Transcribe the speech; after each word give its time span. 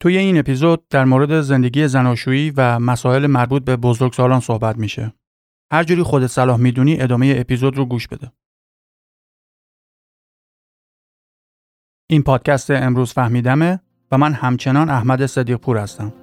توی 0.00 0.16
این 0.16 0.38
اپیزود 0.38 0.88
در 0.88 1.04
مورد 1.04 1.40
زندگی 1.40 1.88
زناشویی 1.88 2.52
و 2.56 2.78
مسائل 2.78 3.26
مربوط 3.26 3.64
به 3.64 3.76
بزرگسالان 3.76 4.40
صحبت 4.40 4.78
میشه. 4.78 5.14
هر 5.72 5.84
جوری 5.84 6.02
خودت 6.02 6.26
صلاح 6.26 6.56
می‌دونی 6.56 7.00
ادامه 7.00 7.34
اپیزود 7.36 7.76
رو 7.76 7.86
گوش 7.86 8.08
بده. 8.08 8.32
این 12.10 12.22
پادکست 12.22 12.70
امروز 12.70 13.12
فهمیدمه 13.12 13.80
و 14.10 14.18
من 14.18 14.32
همچنان 14.32 14.90
احمد 14.90 15.26
صدیق 15.26 15.56
پور 15.56 15.78
هستم. 15.78 16.19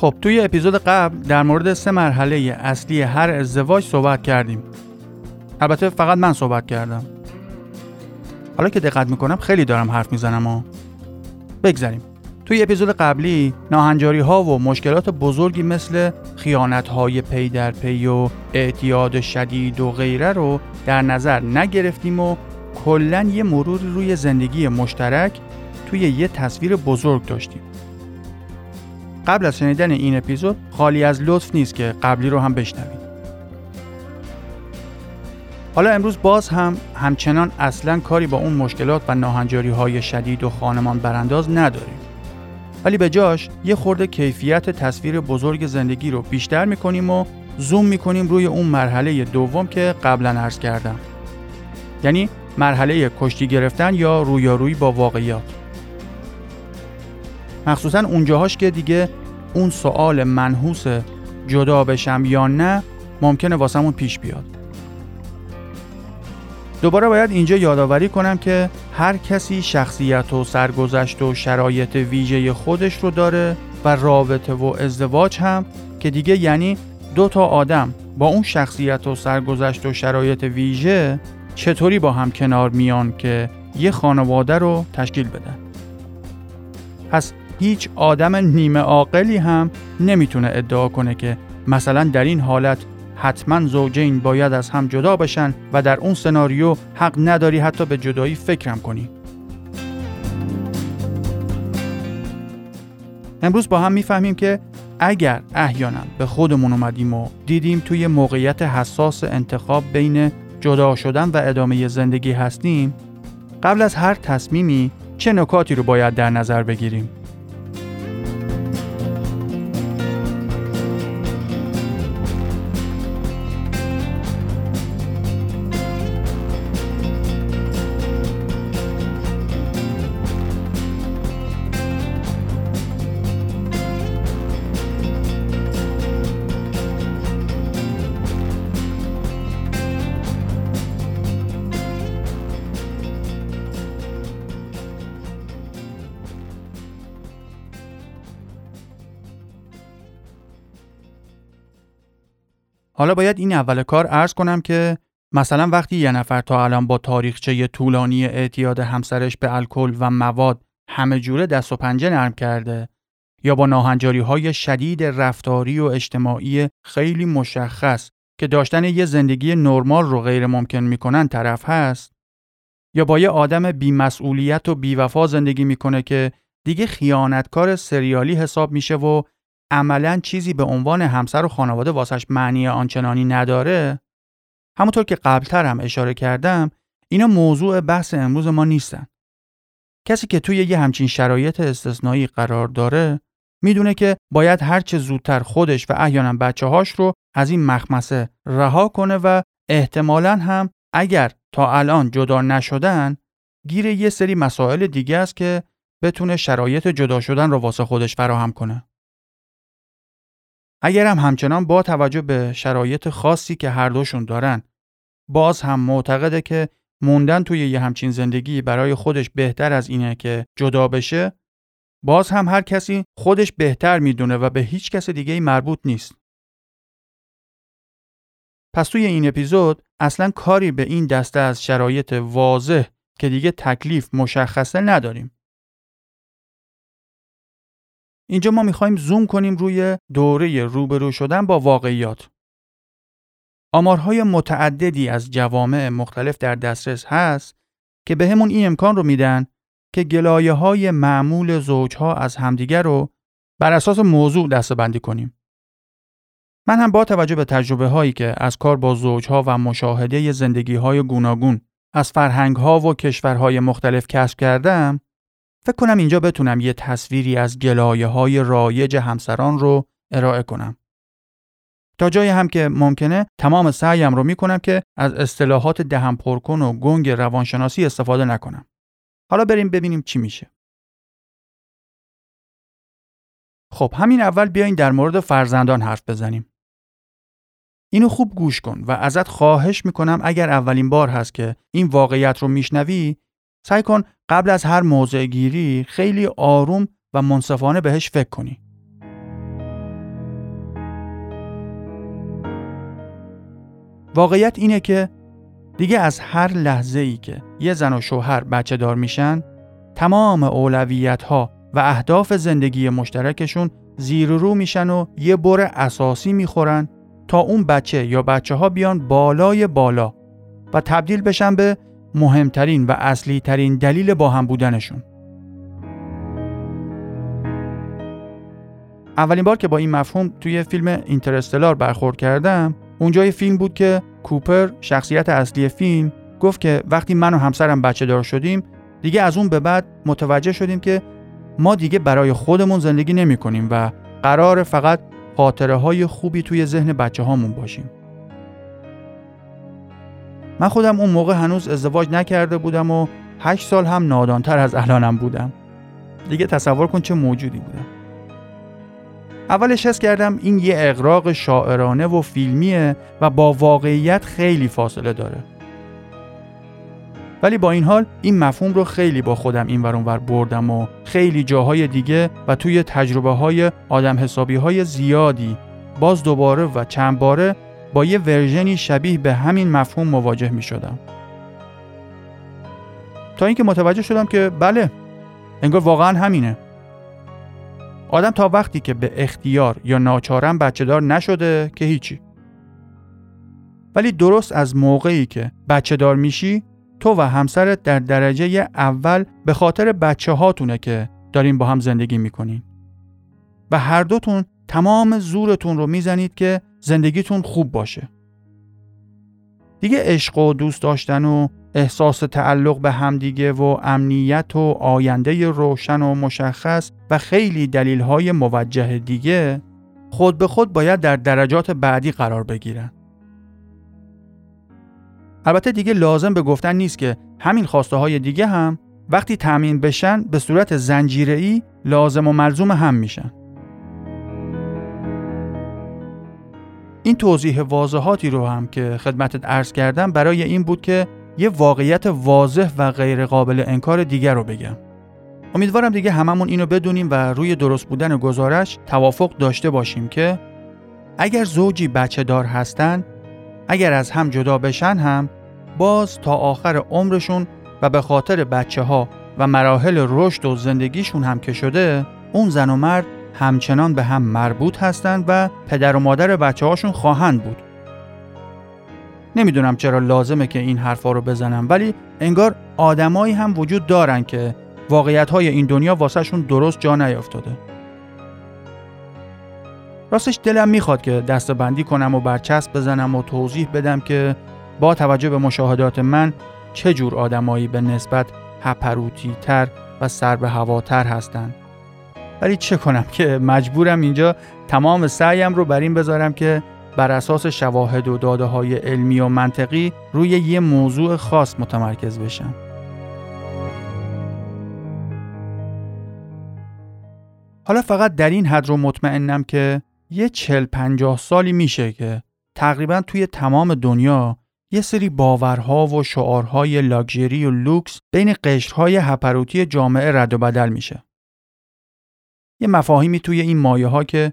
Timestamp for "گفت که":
336.40-336.82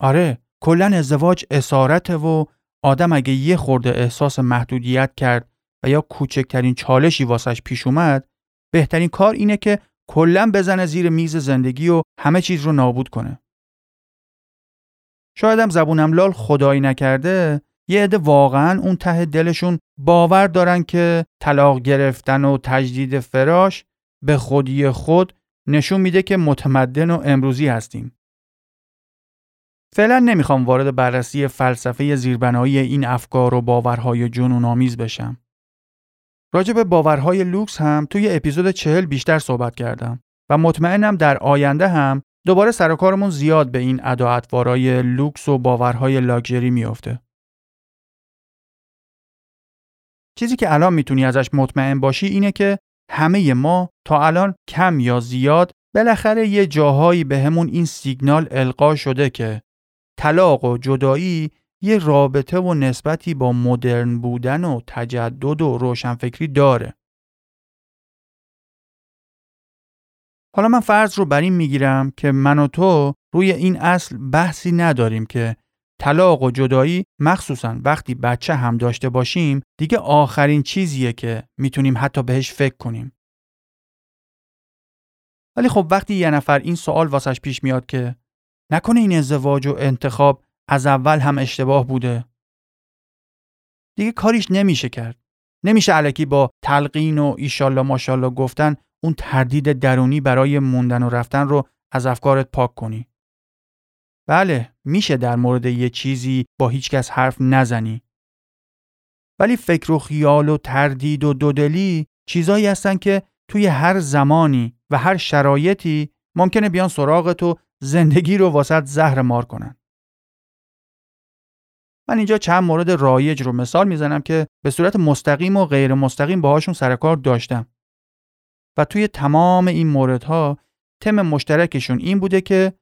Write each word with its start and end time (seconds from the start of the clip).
آره 0.00 0.38
کلا 0.62 0.86
ازدواج 0.86 1.44
اسارته 1.50 2.16
و 2.16 2.44
آدم 2.84 3.12
اگه 3.12 3.32
یه 3.32 3.56
خورده 3.56 3.90
احساس 3.90 4.38
محدودیت 4.38 5.14
کرد 5.14 5.48
و 5.84 5.88
یا 5.88 6.00
کوچکترین 6.00 6.74
چالشی 6.74 7.24
واسش 7.24 7.62
پیش 7.62 7.86
اومد 7.86 8.28
بهترین 8.72 9.08
کار 9.08 9.34
اینه 9.34 9.56
که 9.56 9.78
کلا 10.10 10.50
بزنه 10.54 10.86
زیر 10.86 11.10
میز 11.10 11.36
زندگی 11.36 11.88
و 11.88 12.02
همه 12.20 12.40
چیز 12.40 12.62
رو 12.62 12.72
نابود 12.72 13.08
کنه. 13.08 13.38
شایدم 15.36 15.70
زبونم 15.70 16.12
لال 16.12 16.32
خدایی 16.32 16.80
نکرده 16.80 17.60
یه 17.88 18.04
عده 18.04 18.18
واقعا 18.18 18.80
اون 18.80 18.96
ته 18.96 19.24
دلشون 19.24 19.78
باور 19.98 20.46
دارن 20.46 20.82
که 20.82 21.26
طلاق 21.42 21.80
گرفتن 21.80 22.44
و 22.44 22.58
تجدید 22.62 23.20
فراش 23.20 23.84
به 24.24 24.36
خودی 24.36 24.90
خود 24.90 25.32
نشون 25.66 26.00
میده 26.00 26.22
که 26.22 26.36
متمدن 26.36 27.10
و 27.10 27.22
امروزی 27.24 27.68
هستیم. 27.68 28.18
فعلا 29.96 30.18
نمی‌خوام 30.18 30.64
وارد 30.64 30.96
بررسی 30.96 31.48
فلسفه 31.48 32.16
زیربنایی 32.16 32.78
این 32.78 33.04
افکار 33.04 33.54
و 33.54 33.60
باورهای 33.60 34.28
جنون 34.28 34.64
آمیز 34.64 34.96
بشم. 34.96 35.36
راجع 36.54 36.72
به 36.72 36.84
باورهای 36.84 37.44
لوکس 37.44 37.80
هم 37.80 38.06
توی 38.10 38.30
اپیزود 38.30 38.70
چهل 38.70 39.06
بیشتر 39.06 39.38
صحبت 39.38 39.74
کردم. 39.74 40.20
و 40.50 40.58
مطمئنم 40.58 41.16
در 41.16 41.38
آینده 41.38 41.88
هم 41.88 42.22
دوباره 42.46 42.70
سر 42.70 42.96
کارمون 42.96 43.30
زیاد 43.30 43.70
به 43.70 43.78
این 43.78 44.00
ادا 44.04 44.40
لوکس 45.02 45.48
و 45.48 45.58
باورهای 45.58 46.20
لاکچری 46.20 46.70
میافته. 46.70 47.20
چیزی 50.38 50.56
که 50.56 50.74
الان 50.74 50.94
می‌تونی 50.94 51.24
ازش 51.24 51.48
مطمئن 51.52 52.00
باشی 52.00 52.26
اینه 52.26 52.52
که 52.52 52.78
همه 53.10 53.54
ما 53.54 53.90
تا 54.06 54.26
الان 54.26 54.54
کم 54.68 55.00
یا 55.00 55.20
زیاد 55.20 55.70
بالاخره 55.94 56.48
یه 56.48 56.66
جاهایی 56.66 57.24
بهمون 57.24 57.68
این 57.68 57.84
سیگنال 57.84 58.48
القا 58.50 58.96
شده 58.96 59.30
که 59.30 59.62
طلاق 60.18 60.64
و 60.64 60.78
جدایی 60.78 61.50
یه 61.82 61.98
رابطه 61.98 62.58
و 62.58 62.74
نسبتی 62.74 63.34
با 63.34 63.52
مدرن 63.52 64.18
بودن 64.18 64.64
و 64.64 64.80
تجدد 64.86 65.62
و 65.62 65.78
روشنفکری 65.78 66.48
داره. 66.48 66.94
حالا 70.56 70.68
من 70.68 70.80
فرض 70.80 71.18
رو 71.18 71.24
بر 71.24 71.40
این 71.40 71.52
می‌گیرم 71.52 72.10
که 72.10 72.32
من 72.32 72.58
و 72.58 72.66
تو 72.66 73.14
روی 73.34 73.52
این 73.52 73.76
اصل 73.76 74.30
بحثی 74.30 74.72
نداریم 74.72 75.26
که 75.26 75.56
طلاق 76.00 76.42
و 76.42 76.50
جدایی 76.50 77.04
مخصوصا 77.20 77.80
وقتی 77.84 78.14
بچه 78.14 78.54
هم 78.54 78.76
داشته 78.76 79.08
باشیم 79.08 79.62
دیگه 79.78 79.98
آخرین 79.98 80.62
چیزیه 80.62 81.12
که 81.12 81.48
می‌تونیم 81.58 81.98
حتی 81.98 82.22
بهش 82.22 82.52
فکر 82.52 82.76
کنیم. 82.76 83.12
ولی 85.56 85.68
خب 85.68 85.86
وقتی 85.90 86.14
یه 86.14 86.30
نفر 86.30 86.58
این 86.58 86.74
سوال 86.74 87.06
واسش 87.06 87.40
پیش 87.40 87.62
میاد 87.62 87.86
که 87.86 88.16
نکنه 88.72 89.00
این 89.00 89.18
ازدواج 89.18 89.66
و 89.66 89.76
انتخاب 89.78 90.44
از 90.68 90.86
اول 90.86 91.18
هم 91.18 91.38
اشتباه 91.38 91.86
بوده؟ 91.86 92.24
دیگه 93.98 94.12
کاریش 94.12 94.46
نمیشه 94.50 94.88
کرد. 94.88 95.18
نمیشه 95.64 95.92
علکی 95.92 96.26
با 96.26 96.50
تلقین 96.64 97.18
و 97.18 97.34
ایشالله 97.38 97.82
ماشالله 97.82 98.30
گفتن 98.30 98.76
اون 99.04 99.14
تردید 99.18 99.72
درونی 99.72 100.20
برای 100.20 100.58
موندن 100.58 101.02
و 101.02 101.08
رفتن 101.08 101.48
رو 101.48 101.68
از 101.92 102.06
افکارت 102.06 102.50
پاک 102.50 102.74
کنی. 102.74 103.08
بله 104.26 104.74
میشه 104.84 105.16
در 105.16 105.36
مورد 105.36 105.66
یه 105.66 105.90
چیزی 105.90 106.44
با 106.58 106.68
هیچکس 106.68 107.10
حرف 107.10 107.36
نزنی 107.40 108.02
ولی 109.38 109.56
فکر 109.56 109.92
و 109.92 109.98
خیال 109.98 110.48
و 110.48 110.56
تردید 110.56 111.24
و 111.24 111.34
دودلی 111.34 112.06
چیزایی 112.28 112.66
هستن 112.66 112.96
که 112.96 113.22
توی 113.48 113.66
هر 113.66 114.00
زمانی 114.00 114.76
و 114.90 114.98
هر 114.98 115.16
شرایطی 115.16 116.10
ممکنه 116.36 116.68
بیان 116.68 116.88
سراغت 116.88 117.42
و 117.42 117.58
زندگی 117.82 118.38
رو 118.38 118.48
واسط 118.48 118.84
زهر 118.84 119.22
مار 119.22 119.44
کنن. 119.44 119.76
من 122.08 122.16
اینجا 122.16 122.38
چند 122.38 122.62
مورد 122.62 122.90
رایج 122.90 123.42
رو 123.42 123.52
مثال 123.52 123.88
می‌زنم 123.88 124.20
که 124.20 124.46
به 124.64 124.70
صورت 124.70 124.96
مستقیم 124.96 125.56
و 125.56 125.64
غیر 125.64 125.94
مستقیم 125.94 126.40
باهاشون 126.40 126.74
سر 126.74 126.96
کار 126.96 127.16
داشتم. 127.16 127.66
و 128.78 128.84
توی 128.84 129.08
تمام 129.08 129.68
این 129.68 129.86
موردها 129.86 130.58
تم 131.02 131.22
مشترکشون 131.22 131.98
این 131.98 132.20
بوده 132.20 132.40
که 132.40 132.72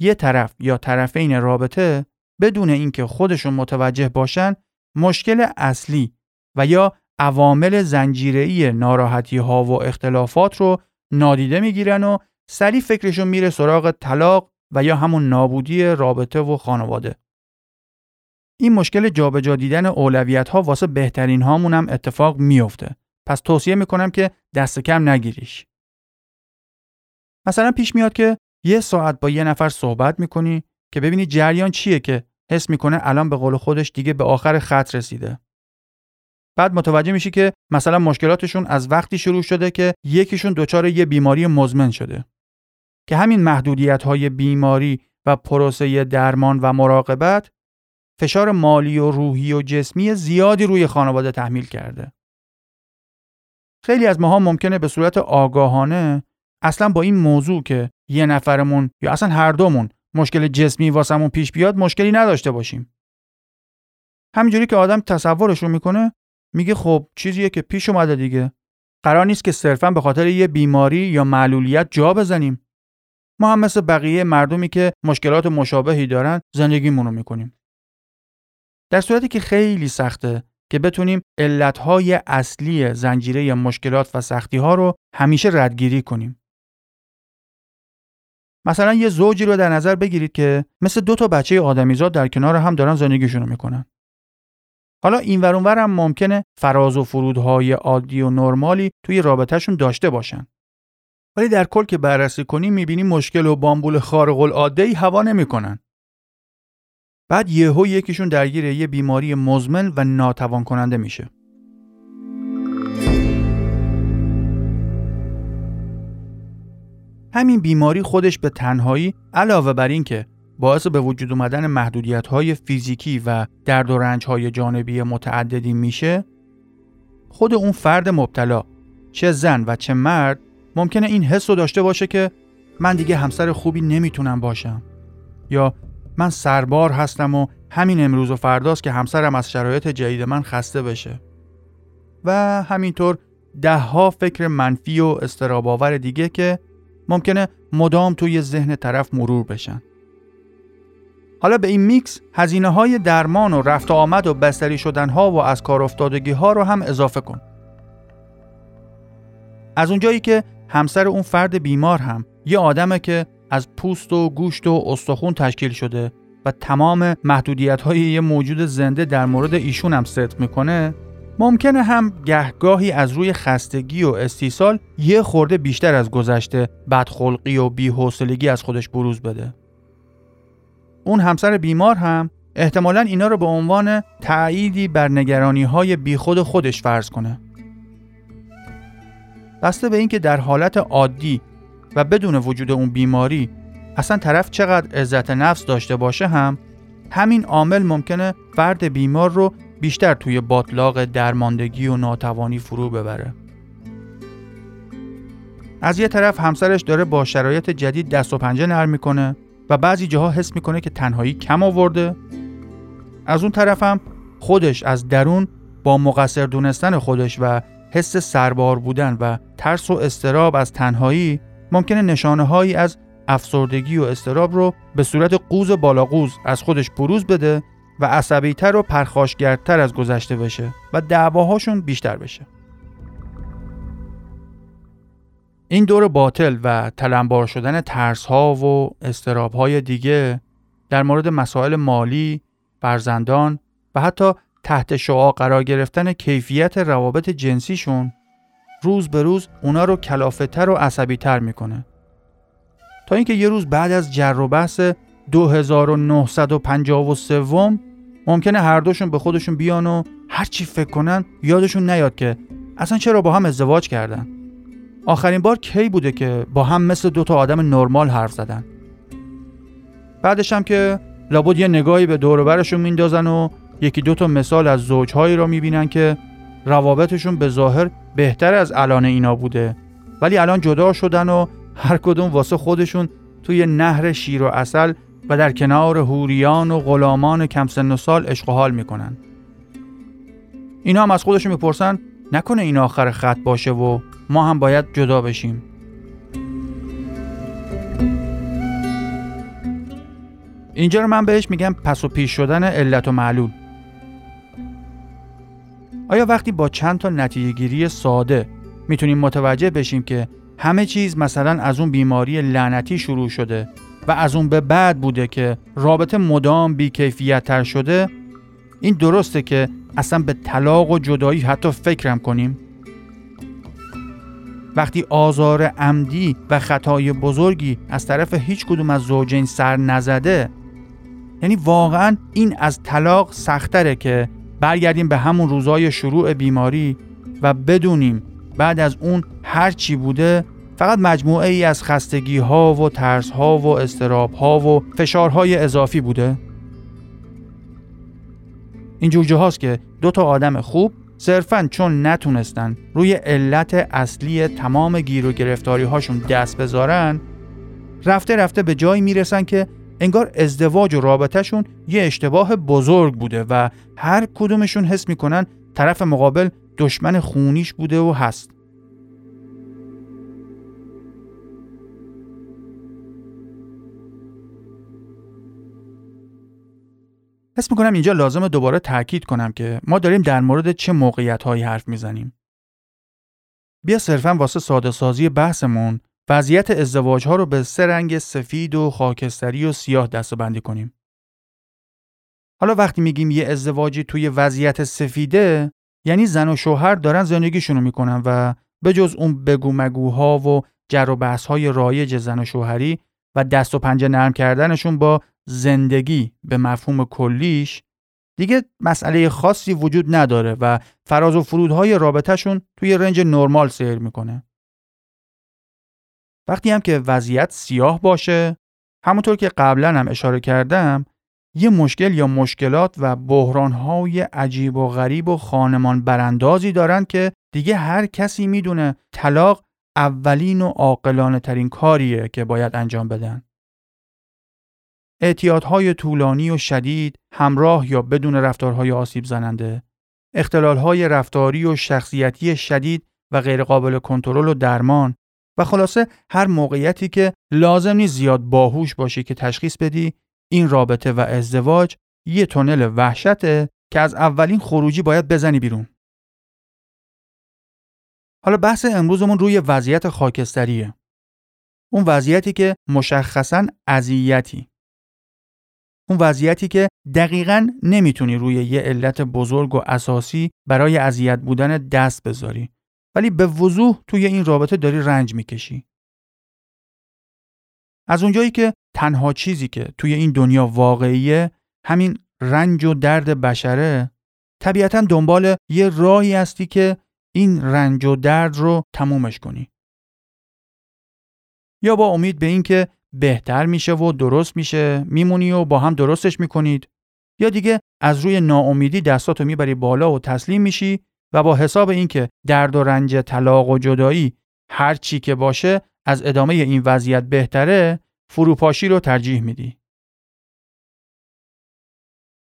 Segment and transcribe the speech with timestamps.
[0.00, 2.06] یه طرف یا طرفین رابطه
[2.40, 4.54] بدون اینکه خودشون متوجه باشن
[4.96, 6.14] مشکل اصلی
[6.56, 12.18] و یا عوامل زنجیره‌ای ناراحتی ها و اختلافات رو نادیده می‌گیرن و
[12.50, 17.16] سریع فکرشون میره سراغ طلاق و یا همون نابودی رابطه و خانواده.
[18.60, 22.96] این مشکل جابجا دیدن اولویت ها واسه بهترین هامون هم اتفاق میفته.
[23.28, 25.66] پس توصیه می‌کنم که دست کم نگیریش.
[27.46, 28.38] مثلا پیش میاد که
[28.68, 30.62] یه ساعت با یه نفر صحبت می‌کنی
[30.94, 34.94] که ببینی جریان چیه که حس می‌کنه الان به قول خودش دیگه به آخر خط
[34.94, 35.38] رسیده.
[36.56, 41.46] بعد متوجه میشی که مثلا مشکلاتشون از وقتی شروع شده که یکیشون دچار یه بیماری
[41.46, 42.24] مزمن شده.
[43.08, 47.48] که همین محدودیت های بیماری و پروسه درمان و مراقبت
[48.20, 52.12] فشار مالی و روحی و جسمی زیادی روی خانواده تحمیل کرده.
[53.84, 56.22] خیلی از ماها ممکنه به صورت آگاهانه
[56.62, 61.52] اصلا با این موضوع که یه نفرمون یا اصلا هر دومون مشکل جسمی واسمون پیش
[61.52, 62.94] بیاد مشکلی نداشته باشیم.
[64.36, 66.12] همینجوری که آدم تصورش رو می‌کنه
[66.54, 68.52] میگه خب چیزیه که پیش اومده دیگه.
[69.04, 72.66] قرار نیست که صرفا به خاطر یه بیماری یا معلولیت جا بزنیم.
[73.40, 77.58] ما هم مثل بقیه مردمی که مشکلات مشابهی دارن زندگیمون رو می‌کنیم.
[78.92, 84.94] در صورتی که خیلی سخته که بتونیم علتهای اصلی زنجیره مشکلات و سختی ها رو
[85.14, 86.37] همیشه ردگیری کنیم.
[88.68, 92.56] مثلا یه زوجی رو در نظر بگیرید که مثل دو تا بچه آدمیزاد در کنار
[92.56, 93.84] هم دارن زندگیشون رو می‌کنن.
[95.02, 100.46] حالا این ورون هم ممکنه فراز و فرودهای عادی و نرمالی توی رابطهشون داشته باشن.
[101.36, 105.78] ولی در کل که بررسی کنیم می‌بینیم مشکل و بامبول خارق العاده ای هوا نمی‌کنن.
[107.30, 111.30] بعد یهو یکیشون درگیر یه بیماری مزمن و ناتوان کننده میشه.
[117.38, 120.26] همین بیماری خودش به تنهایی علاوه بر این که
[120.58, 126.24] باعث به وجود اومدن محدودیت های فیزیکی و درد و رنج های جانبی متعددی میشه
[127.28, 128.62] خود اون فرد مبتلا
[129.12, 130.38] چه زن و چه مرد
[130.76, 132.30] ممکنه این حس رو داشته باشه که
[132.80, 134.82] من دیگه همسر خوبی نمی‌تونم باشم.
[135.50, 135.74] یا
[136.16, 140.82] من سربار هستم و همین امروز و فرداست که همسرم از شرایط جدید من خسته
[140.82, 141.20] بشه.
[142.24, 143.18] و همینطور
[143.62, 146.58] دهها فکر منفی و استراباور دیگه که
[147.08, 149.82] ممکنه مدام توی ذهن طرف مرور بشن.
[151.40, 155.42] حالا به این میکس هزینه های درمان و رفت آمد و بستری شدن ها و
[155.42, 157.40] از کار افتادگی ها رو هم اضافه کن.
[159.76, 164.66] از اونجایی که همسر اون فرد بیمار هم یه آدمه که از پوست و گوشت
[164.66, 166.12] و استخون تشکیل شده
[166.44, 170.94] و تمام محدودیت های یه موجود زنده در مورد ایشون هم صدق می‌کنه
[171.38, 177.68] ممکنه هم گهگاهی از روی خستگی و استیصال یه خورده بیشتر از گذشته بدخلقی و
[177.68, 179.54] بیحوصلگی از خودش بروز بده.
[181.04, 186.82] اون همسر بیمار هم احتمالا اینا رو به عنوان تعییدی بر نگرانی های بیخود خودش
[186.82, 187.40] فرض کنه.
[189.62, 191.40] بسته به اینکه در حالت عادی
[191.96, 193.50] و بدون وجود اون بیماری
[193.96, 196.58] اصلا طرف چقدر عزت نفس داشته باشه هم
[197.10, 203.34] همین عامل ممکنه فرد بیمار رو بیشتر توی باطلاق درماندگی و ناتوانی فرو ببره.
[205.80, 209.36] از یه طرف همسرش داره با شرایط جدید دست و پنجه نرم می‌کنه
[209.70, 212.16] و بعضی جاها حس می‌کنه که تنهایی کم آورده
[213.26, 214.00] از اون طرف هم
[214.38, 215.48] خودش از درون
[215.84, 221.40] با مقصر دونستن خودش و حس سربار بودن و ترس و استراب از تنهایی
[221.72, 222.96] ممکنه نشانه هایی از
[223.28, 227.62] افسردگی و استراب رو به صورت قوز بالاقوز از خودش بروز بده
[228.00, 232.46] و عصبیتر و پرخاشگردتر از گذشته بشه و دعواهاشون بیشتر بشه.
[235.68, 240.40] این دور باطل و تلمبار شدن ترس ها و استراب های دیگه
[240.90, 242.40] در مورد مسائل مالی،
[242.82, 243.58] فرزندان
[243.94, 248.12] و حتی تحت شعا قرار گرفتن کیفیت روابط جنسیشون
[248.82, 251.86] روز به روز اونا رو کلافتر و عصبی تر می‌کنه
[253.06, 254.80] تا اینکه یه روز بعد از جر و بحث
[255.32, 257.78] 2953
[258.28, 262.36] ممکنه هر دوشون به خودشون بیان و هر چی فکر کنن یادشون نیاد که
[262.76, 264.26] اصلا چرا با هم ازدواج کردن.
[265.06, 268.64] آخرین بار کی بوده که با هم مثل دو تا آدم نرمال حرف زدن؟
[270.22, 273.48] بعدش هم که لابد یه نگاهی به دور برشون میندازن و
[273.80, 276.16] یکی دو تا مثال از زوجهایی را می‌بینن که
[276.66, 279.76] روابطشون به ظاهر بهتر از الان اینا بوده.
[280.22, 283.08] ولی الان جدا شدن و هر کدوم واسه خودشون
[283.42, 284.92] توی نهر شیر و اصل
[285.28, 289.16] و در کنار هوریان و غلامان کم سن و سال عشق و حال می‌کنن.
[290.84, 291.98] اینا هم از خودشون می‌پرسن
[292.32, 295.62] نکنه این آخر خط باشه و ما هم باید جدا بشیم.
[300.74, 303.50] اینجا رو من بهش میگم پس و پیش شدن علت و معلول.
[306.08, 308.48] آیا وقتی با چند تا نتیجه گیری ساده
[308.88, 313.68] می‌تونیم متوجه بشیم که همه چیز مثلا از اون بیماری لعنتی شروع شده
[314.08, 318.08] و از اون به بعد بوده که رابطه مدام بیکیفیت تر شده
[318.80, 322.58] این درسته که اصلا به طلاق و جدایی حتی فکرم کنیم.
[324.76, 330.48] وقتی آزار عمدی و خطای بزرگی از طرف هیچ کدوم از زوجین سر نزده
[331.42, 334.28] یعنی واقعا این از طلاق سختره که
[334.60, 336.96] برگردیم به همون روزای شروع بیماری
[337.42, 338.22] و بدونیم
[338.56, 340.44] بعد از اون هر چی بوده
[340.78, 346.00] فقط مجموعه ای از خستگی ها و ترس ها و استراب ها و فشارهای اضافی
[346.00, 346.36] بوده
[348.98, 355.00] این جوجه هاست که دو تا آدم خوب صرفا چون نتونستن روی علت اصلی تمام
[355.00, 357.20] گیر و گرفتاری هاشون دست بذارن
[358.04, 359.66] رفته رفته به جایی می‌رسن که
[360.00, 366.48] انگار ازدواج و رابطهشون یه اشتباه بزرگ بوده و هر کدومشون حس می‌کنن طرف مقابل
[366.78, 368.57] دشمن خونیش بوده و هست.
[377.58, 381.62] حس می‌کنم اینجا لازم دوباره تاکید کنم که ما داریم در مورد چه موقعیت هایی
[381.62, 382.32] حرف می‌زنیم.
[383.84, 388.90] بیا صرفا واسه ساده سازی بحثمون وضعیت ازدواج ها رو به سه رنگ سفید و
[388.90, 390.94] خاکستری و سیاه دستبندی کنیم.
[392.60, 395.72] حالا وقتی میگیم یه ازدواجی توی وضعیت سفیده
[396.04, 401.10] یعنی زن و شوهر دارن زندگیشونو می‌کنن و به جز اون بگو مگوها و جر
[401.10, 402.98] و بحث های رایج زن و شوهری
[403.34, 407.82] و دست و پنجه نرم کردنشون با زندگی به مفهوم کلیش
[408.38, 414.42] دیگه مسئله خاصی وجود نداره و فراز و فرودهای رابطهشون توی رنج نرمال سیر می‌کنه.
[416.48, 418.56] وقتی هم که وضعیت سیاه باشه
[419.04, 421.04] همونطور که قبلا هم اشاره کردم
[421.54, 427.76] یه مشکل یا مشکلات و بحرانهای عجیب و غریب و خانمان براندازی دارن که دیگه
[427.76, 429.64] هر کسی می‌دونه طلاق
[429.96, 433.47] اولین و عاقلانه ترین کاریه که باید انجام بدن.
[435.20, 439.82] اعتیادهای طولانی و شدید همراه یا بدون رفتارهای آسیب زننده،
[440.34, 445.14] اختلالهای رفتاری و شخصیتی شدید و غیرقابل کنترل و درمان
[445.58, 450.12] و خلاصه هر موقعیتی که لازم نیست زیاد باهوش باشی که تشخیص بدی
[450.52, 455.86] این رابطه و ازدواج یه تونل وحشته که از اولین خروجی باید بزنی بیرون.
[458.44, 460.94] حالا بحث امروزمون روی وضعیت خاکستریه.
[461.92, 464.67] اون وضعیتی که مشخصا اذیتی.
[466.08, 472.22] اون وضعیتی که دقیقا نمی‌تونی روی یه علت بزرگ و اساسی برای اذیت بودن دست
[472.22, 472.70] بذاری.
[473.14, 475.84] ولی به وضوح توی این رابطه داری رنج می‌کشی.
[478.08, 481.50] از اونجایی که تنها چیزی که توی این دنیا واقعیه
[481.86, 484.10] همین رنج و درد بشره
[484.62, 486.96] طبیعتا دنبال یه راهی هستی که
[487.34, 489.70] این رنج و درد رو تمومش کنی.
[491.82, 496.40] یا با امید به اینکه بهتر میشه و درست میشه میمونی و با هم درستش
[496.40, 496.88] می‌کنید
[497.40, 501.00] یا دیگه از روی ناامیدی دستاتو می‌بری بالا و تسلیم میشی
[501.32, 504.36] و با حساب اینکه درد و رنج طلاق و جدایی
[504.70, 509.78] هر چی که باشه از ادامه این وضعیت بهتره فروپاشی رو ترجیح میدی.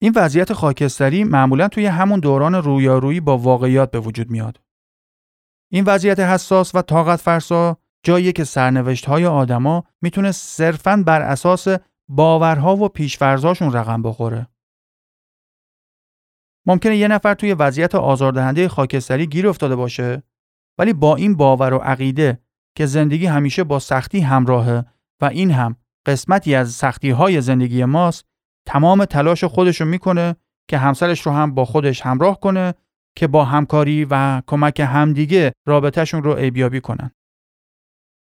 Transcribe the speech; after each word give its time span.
این 0.02 0.14
وضعیت 0.16 0.54
خاکستری 0.54 1.24
معمولا 1.24 1.68
توی 1.68 1.86
همون 1.86 2.20
دوران 2.20 2.56
رویارویی 2.56 3.20
با 3.20 3.38
واقعیات 3.38 3.92
به 3.92 4.00
وجود 4.00 4.30
میاد. 4.30 4.62
این 5.72 5.84
وضعیت 5.84 6.20
حساس 6.20 6.76
و 6.76 6.82
طاقت 6.82 7.20
فرسا 7.20 7.78
جایی 8.04 8.34
که 8.34 8.44
سرنوشت 8.44 9.06
های 9.06 9.26
آدما 9.26 9.84
می‌تونه 10.02 10.32
صرفاً 10.32 11.04
بر 11.06 11.22
اساس 11.22 11.68
باورها 12.08 12.76
و 12.76 12.90
پیشفرزاشون 12.90 13.74
رقم 13.74 14.02
بخوره. 14.02 14.48
ممکنه 16.66 16.98
یه 16.98 17.08
نفر 17.08 17.34
توی 17.34 17.54
وضعیت 17.54 17.96
آزاردهنده 17.96 18.68
خاکستری 18.68 19.28
گیر 19.28 19.48
افتاده 19.48 19.76
باشه 19.76 20.24
ولی 20.78 20.94
با 20.94 21.16
این 21.16 21.36
باور 21.36 21.74
و 21.74 21.78
عقیده 21.78 22.40
که 22.78 22.86
زندگی 22.86 23.26
همیشه 23.26 23.64
با 23.64 23.80
سختی 23.80 24.20
همراهه 24.20 24.86
و 25.22 25.26
این 25.26 25.52
هم 25.52 25.76
قسمتی 26.06 26.56
از 26.56 26.72
سختی 26.72 27.10
های 27.10 27.42
زندگی 27.42 27.86
ماست 27.86 28.26
تمام 28.68 29.06
تلاش 29.06 29.44
خودش 29.44 29.82
رو 29.82 29.88
می‌کنه 29.88 30.36
که 30.70 30.78
همسرش 30.78 31.22
رو 31.22 31.32
هم 31.32 31.54
با 31.54 31.66
خودش 31.66 32.02
همراه 32.02 32.40
کنه 32.40 32.74
که 33.16 33.28
با 33.28 33.46
همکاری 33.46 34.08
و 34.10 34.42
کمک 34.48 34.80
همدیگه 34.80 35.52
رابطهشون 35.68 36.24
رو 36.24 36.32
ایبیابی 36.32 36.82
کنن. 36.82 37.12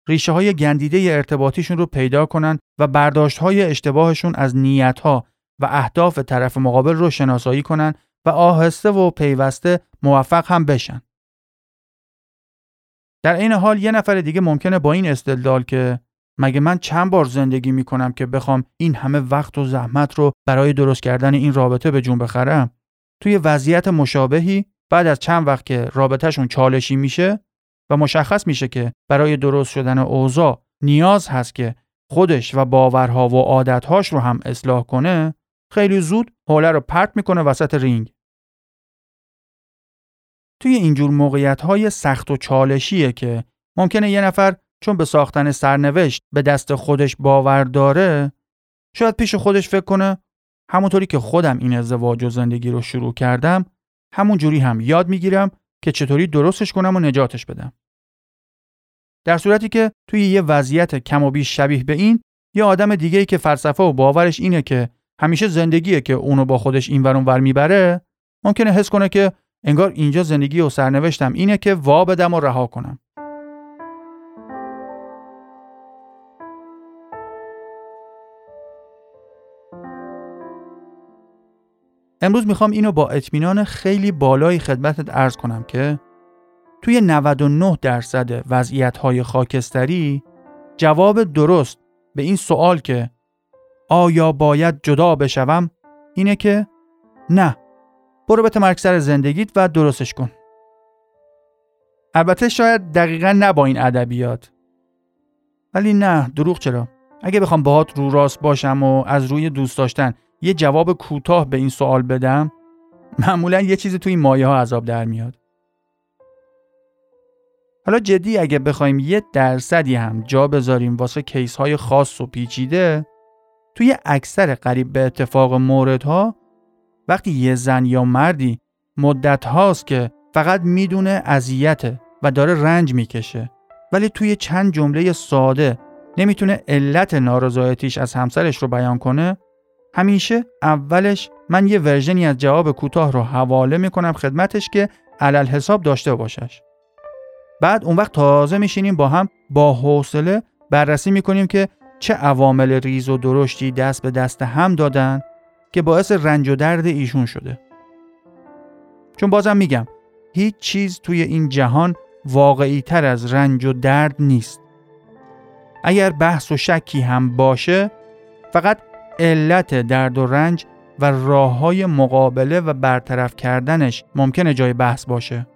ریشه 0.07 0.31
های 0.31 0.53
گندیده 0.53 0.97
ارتباطیشون 0.97 1.77
رو 1.77 1.85
پیدا 1.85 2.25
کنن 2.25 2.59
و 2.79 2.87
برداشت 2.87 3.37
های 3.37 3.63
اشتباهشون 3.63 4.35
از 4.35 4.55
نیت 4.55 4.99
ها 4.99 5.25
و 5.61 5.67
اهداف 5.71 6.19
طرف 6.19 6.57
مقابل 6.57 6.93
رو 6.93 7.09
شناسایی 7.09 7.61
کنن 7.61 7.93
و 8.25 8.29
آهسته 8.29 8.91
و 8.91 9.11
پیوسته 9.11 9.79
موفق 10.03 10.51
هم 10.51 10.65
بشن. 10.65 11.01
در 13.23 13.35
این 13.35 13.51
حال 13.51 13.83
یه 13.83 13.91
نفر 13.91 14.21
دیگه 14.21 14.41
ممکنه 14.41 14.79
با 14.79 14.93
این 14.93 15.07
استدلال 15.07 15.63
که 15.63 15.99
مگه 16.39 16.59
من 16.59 16.77
چند 16.77 17.11
بار 17.11 17.25
زندگی 17.25 17.71
می‌کنم 17.71 18.13
که 18.13 18.25
بخوام 18.25 18.63
این 18.77 18.95
همه 18.95 19.19
وقت 19.19 19.57
و 19.57 19.65
زحمت 19.65 20.13
رو 20.13 20.31
برای 20.45 20.73
درست 20.73 21.01
کردن 21.01 21.33
این 21.33 21.53
رابطه 21.53 21.91
به 21.91 22.01
جون 22.01 22.17
بخرم 22.17 22.71
توی 23.23 23.37
وضعیت 23.37 23.87
مشابهی 23.87 24.65
بعد 24.89 25.07
از 25.07 25.19
چند 25.19 25.47
وقت 25.47 25.65
که 25.65 25.85
رابطهشون 25.93 26.47
چالشی 26.47 26.95
میشه 26.95 27.39
و 27.89 27.97
مشخص 27.97 28.47
میشه 28.47 28.67
که 28.67 28.93
برای 29.09 29.37
درست 29.37 29.71
شدن 29.71 29.97
اوضاع 29.97 30.61
نیاز 30.83 31.27
هست 31.27 31.55
که 31.55 31.75
خودش 32.11 32.55
و 32.55 32.65
باورها 32.65 33.29
و 33.29 33.41
عادتهاش 33.41 34.13
رو 34.13 34.19
هم 34.19 34.39
اصلاح 34.45 34.83
کنه 34.83 35.33
خیلی 35.73 36.01
زود 36.01 36.31
حوله 36.49 36.71
رو 36.71 36.79
پرت 36.79 37.11
می‌کنه 37.15 37.41
وسط 37.41 37.73
رینگ. 37.73 38.13
توی 40.61 40.73
اینجور 40.75 41.09
موقعیت 41.11 41.61
های 41.61 41.89
سخت 41.89 42.31
و 42.31 42.37
چالشیه 42.37 43.11
که 43.11 43.43
ممکنه 43.77 44.11
یه 44.11 44.21
نفر 44.21 44.55
چون 44.83 44.97
به 44.97 45.05
ساختن 45.05 45.51
سرنوشت 45.51 46.23
به 46.33 46.41
دست 46.41 46.75
خودش 46.75 47.15
باور 47.19 47.63
داره 47.63 48.31
شاید 48.95 49.15
پیش 49.15 49.35
خودش 49.35 49.69
فکر 49.69 49.85
کنه 49.85 50.17
همونطوری 50.71 51.05
که 51.05 51.19
خودم 51.19 51.57
این 51.57 51.73
ازدواج 51.73 52.23
و 52.23 52.29
زندگی 52.29 52.71
رو 52.71 52.81
شروع 52.81 53.13
کردم 53.13 53.65
همون 54.13 54.37
جوری 54.37 54.59
هم 54.59 54.81
یاد 54.81 55.07
می‌گیرم 55.07 55.51
که 55.83 55.91
چطوری 55.91 56.27
درستش 56.27 56.73
کنم 56.73 56.95
و 56.95 56.99
نجاتش 56.99 57.45
بدم. 57.45 57.73
در 59.25 59.37
صورتی 59.37 59.69
که 59.69 59.91
توی 60.09 60.25
یه 60.25 60.41
وضعیت 60.41 60.95
کم 60.95 61.23
و 61.23 61.31
بیش 61.31 61.55
شبیه 61.55 61.83
به 61.83 61.93
این 61.93 62.19
یه 62.55 62.63
آدم 62.63 62.95
دیگه 62.95 63.19
ای 63.19 63.25
که 63.25 63.37
فلسفه 63.37 63.83
و 63.83 63.93
باورش 63.93 64.39
اینه 64.39 64.61
که 64.61 64.89
همیشه 65.21 65.47
زندگیه 65.47 66.01
که 66.01 66.13
اونو 66.13 66.45
با 66.45 66.57
خودش 66.57 66.89
این 66.89 67.03
ور 67.03 67.15
ور 67.15 67.39
می‌بره 67.39 68.01
ممکنه 68.45 68.71
حس 68.71 68.89
کنه 68.89 69.09
که 69.09 69.31
انگار 69.63 69.91
اینجا 69.91 70.23
زندگی 70.23 70.59
و 70.59 70.69
سرنوشتم 70.69 71.33
اینه 71.33 71.57
که 71.57 71.73
وا 71.73 72.05
بدم 72.05 72.33
و 72.33 72.39
رها 72.39 72.67
کنم. 72.67 72.99
امروز 82.21 82.47
می‌خوام 82.47 82.71
اینو 82.71 82.91
با 82.91 83.09
اطمینان 83.09 83.63
خیلی 83.63 84.11
بالای 84.11 84.59
خدمتت 84.59 85.09
ارز 85.09 85.35
کنم 85.35 85.63
که 85.63 85.99
توی 86.81 87.01
99 87.01 87.77
درصد 87.81 88.43
وضعیت 88.49 88.97
های 88.97 89.23
خاکستری 89.23 90.23
جواب 90.77 91.23
درست 91.23 91.77
به 92.15 92.23
این 92.23 92.35
سوال 92.35 92.79
که 92.79 93.09
آیا 93.89 94.31
باید 94.31 94.79
جدا 94.83 95.15
بشوم 95.15 95.69
اینه 96.13 96.35
که 96.35 96.67
نه. 97.29 97.57
برو 98.29 98.43
به 98.43 98.49
تمرک 98.49 98.79
سر 98.79 98.99
زندگیت 98.99 99.51
و 99.55 99.67
درستش 99.67 100.13
کن. 100.13 100.31
البته 102.13 102.49
شاید 102.49 102.91
دقیقا 102.91 103.31
نه 103.31 103.53
با 103.53 103.65
این 103.65 103.81
ادبیات. 103.81 104.51
ولی 105.73 105.93
نه 105.93 106.31
دروغ 106.35 106.59
چرا؟ 106.59 106.87
اگه 107.21 107.39
بخوام 107.39 107.63
باهات 107.63 107.97
رو 107.97 108.09
راست 108.09 108.39
باشم 108.39 108.83
و 108.83 109.03
از 109.07 109.25
روی 109.25 109.49
دوست 109.49 109.77
داشتن 109.77 110.13
یه 110.41 110.53
جواب 110.53 110.93
کوتاه 110.93 111.49
به 111.49 111.57
این 111.57 111.69
سوال 111.69 112.01
بدم. 112.01 112.51
معمولا 113.19 113.61
یه 113.61 113.75
چیزی 113.75 113.99
توی 113.99 114.15
مایه 114.15 114.47
ها 114.47 114.57
عذاب 114.57 114.85
در 114.85 115.05
میاد. 115.05 115.35
حالا 117.85 117.99
جدی 117.99 118.37
اگه 118.37 118.59
بخوایم 118.59 118.99
یه 118.99 119.23
درصدی 119.33 119.95
هم 119.95 120.23
جا 120.23 120.47
بذاریم 120.47 120.97
واسه 120.97 121.21
کیس 121.21 121.55
های 121.55 121.77
خاص 121.77 122.21
و 122.21 122.25
پیچیده 122.25 123.05
توی 123.75 123.95
اکثر 124.05 124.55
قریب 124.55 124.93
به 124.93 124.99
اتفاق 124.99 125.53
موردها 125.53 126.35
وقتی 127.07 127.31
یه 127.31 127.55
زن 127.55 127.85
یا 127.85 128.03
مردی 128.03 128.59
مدت 128.97 129.45
هاست 129.45 129.87
که 129.87 130.11
فقط 130.33 130.61
می‌دونه 130.61 131.21
اذیته 131.25 132.01
و 132.23 132.31
داره 132.31 132.63
رنج 132.63 132.93
می‌کشه 132.93 133.51
ولی 133.93 134.09
توی 134.09 134.35
چند 134.35 134.73
جمله 134.73 135.13
ساده 135.13 135.77
نمی‌تونه 136.17 136.63
علت 136.67 137.13
نارضایتیش 137.13 137.97
از 137.97 138.13
همسرش 138.13 138.57
رو 138.57 138.67
بیان 138.67 138.97
کنه 138.97 139.37
همیشه 139.97 140.45
اولش 140.61 141.29
من 141.49 141.67
یه 141.67 141.79
ورژنی 141.79 142.25
از 142.25 142.37
جواب 142.37 142.71
کوتاه 142.71 143.11
رو 143.11 143.21
حواله 143.21 143.77
می‌کنم 143.77 144.13
خدمتش 144.13 144.69
که 144.69 144.89
علل 145.19 145.45
حساب 145.45 145.83
داشته 145.83 146.15
باشش. 146.15 146.61
بعد 147.61 147.85
اون 147.85 147.95
وقت 147.95 148.11
تازه 148.11 148.57
میشینیم 148.57 148.95
با 148.95 149.07
هم 149.07 149.29
با 149.49 149.73
حوصله 149.73 150.43
بررسی 150.69 151.11
می‌کنیم 151.11 151.47
که 151.47 151.67
چه 151.99 152.13
عوامل 152.13 152.71
ریز 152.71 153.09
و 153.09 153.17
درشتی 153.17 153.71
دست 153.71 154.01
به 154.01 154.11
دست 154.11 154.41
هم 154.41 154.75
دادن 154.75 155.21
که 155.71 155.81
باعث 155.81 156.11
رنج 156.11 156.49
و 156.49 156.55
درد 156.55 156.85
ایشون 156.85 157.25
شده. 157.25 157.59
چون 159.17 159.29
بازم 159.29 159.57
میگم 159.57 159.87
هیچ 160.33 160.55
چیز 160.57 160.99
توی 160.99 161.21
این 161.21 161.49
جهان 161.49 161.95
واقعی 162.25 162.81
تر 162.81 163.05
از 163.05 163.33
رنج 163.33 163.65
و 163.65 163.73
درد 163.73 164.15
نیست. 164.19 164.59
اگر 165.83 166.09
بحث 166.09 166.51
و 166.51 166.57
شکی 166.57 167.01
هم 167.01 167.35
باشه 167.35 167.91
فقط 168.53 168.77
علت 169.19 169.75
درد 169.75 170.17
و 170.17 170.25
رنج 170.25 170.65
و 170.99 171.05
راه 171.05 171.57
های 171.57 171.85
مقابله 171.85 172.59
و 172.59 172.73
برطرف 172.73 173.35
کردنش 173.35 174.03
ممکنه 174.15 174.53
جای 174.53 174.73
بحث 174.73 175.05
باشه. 175.05 175.47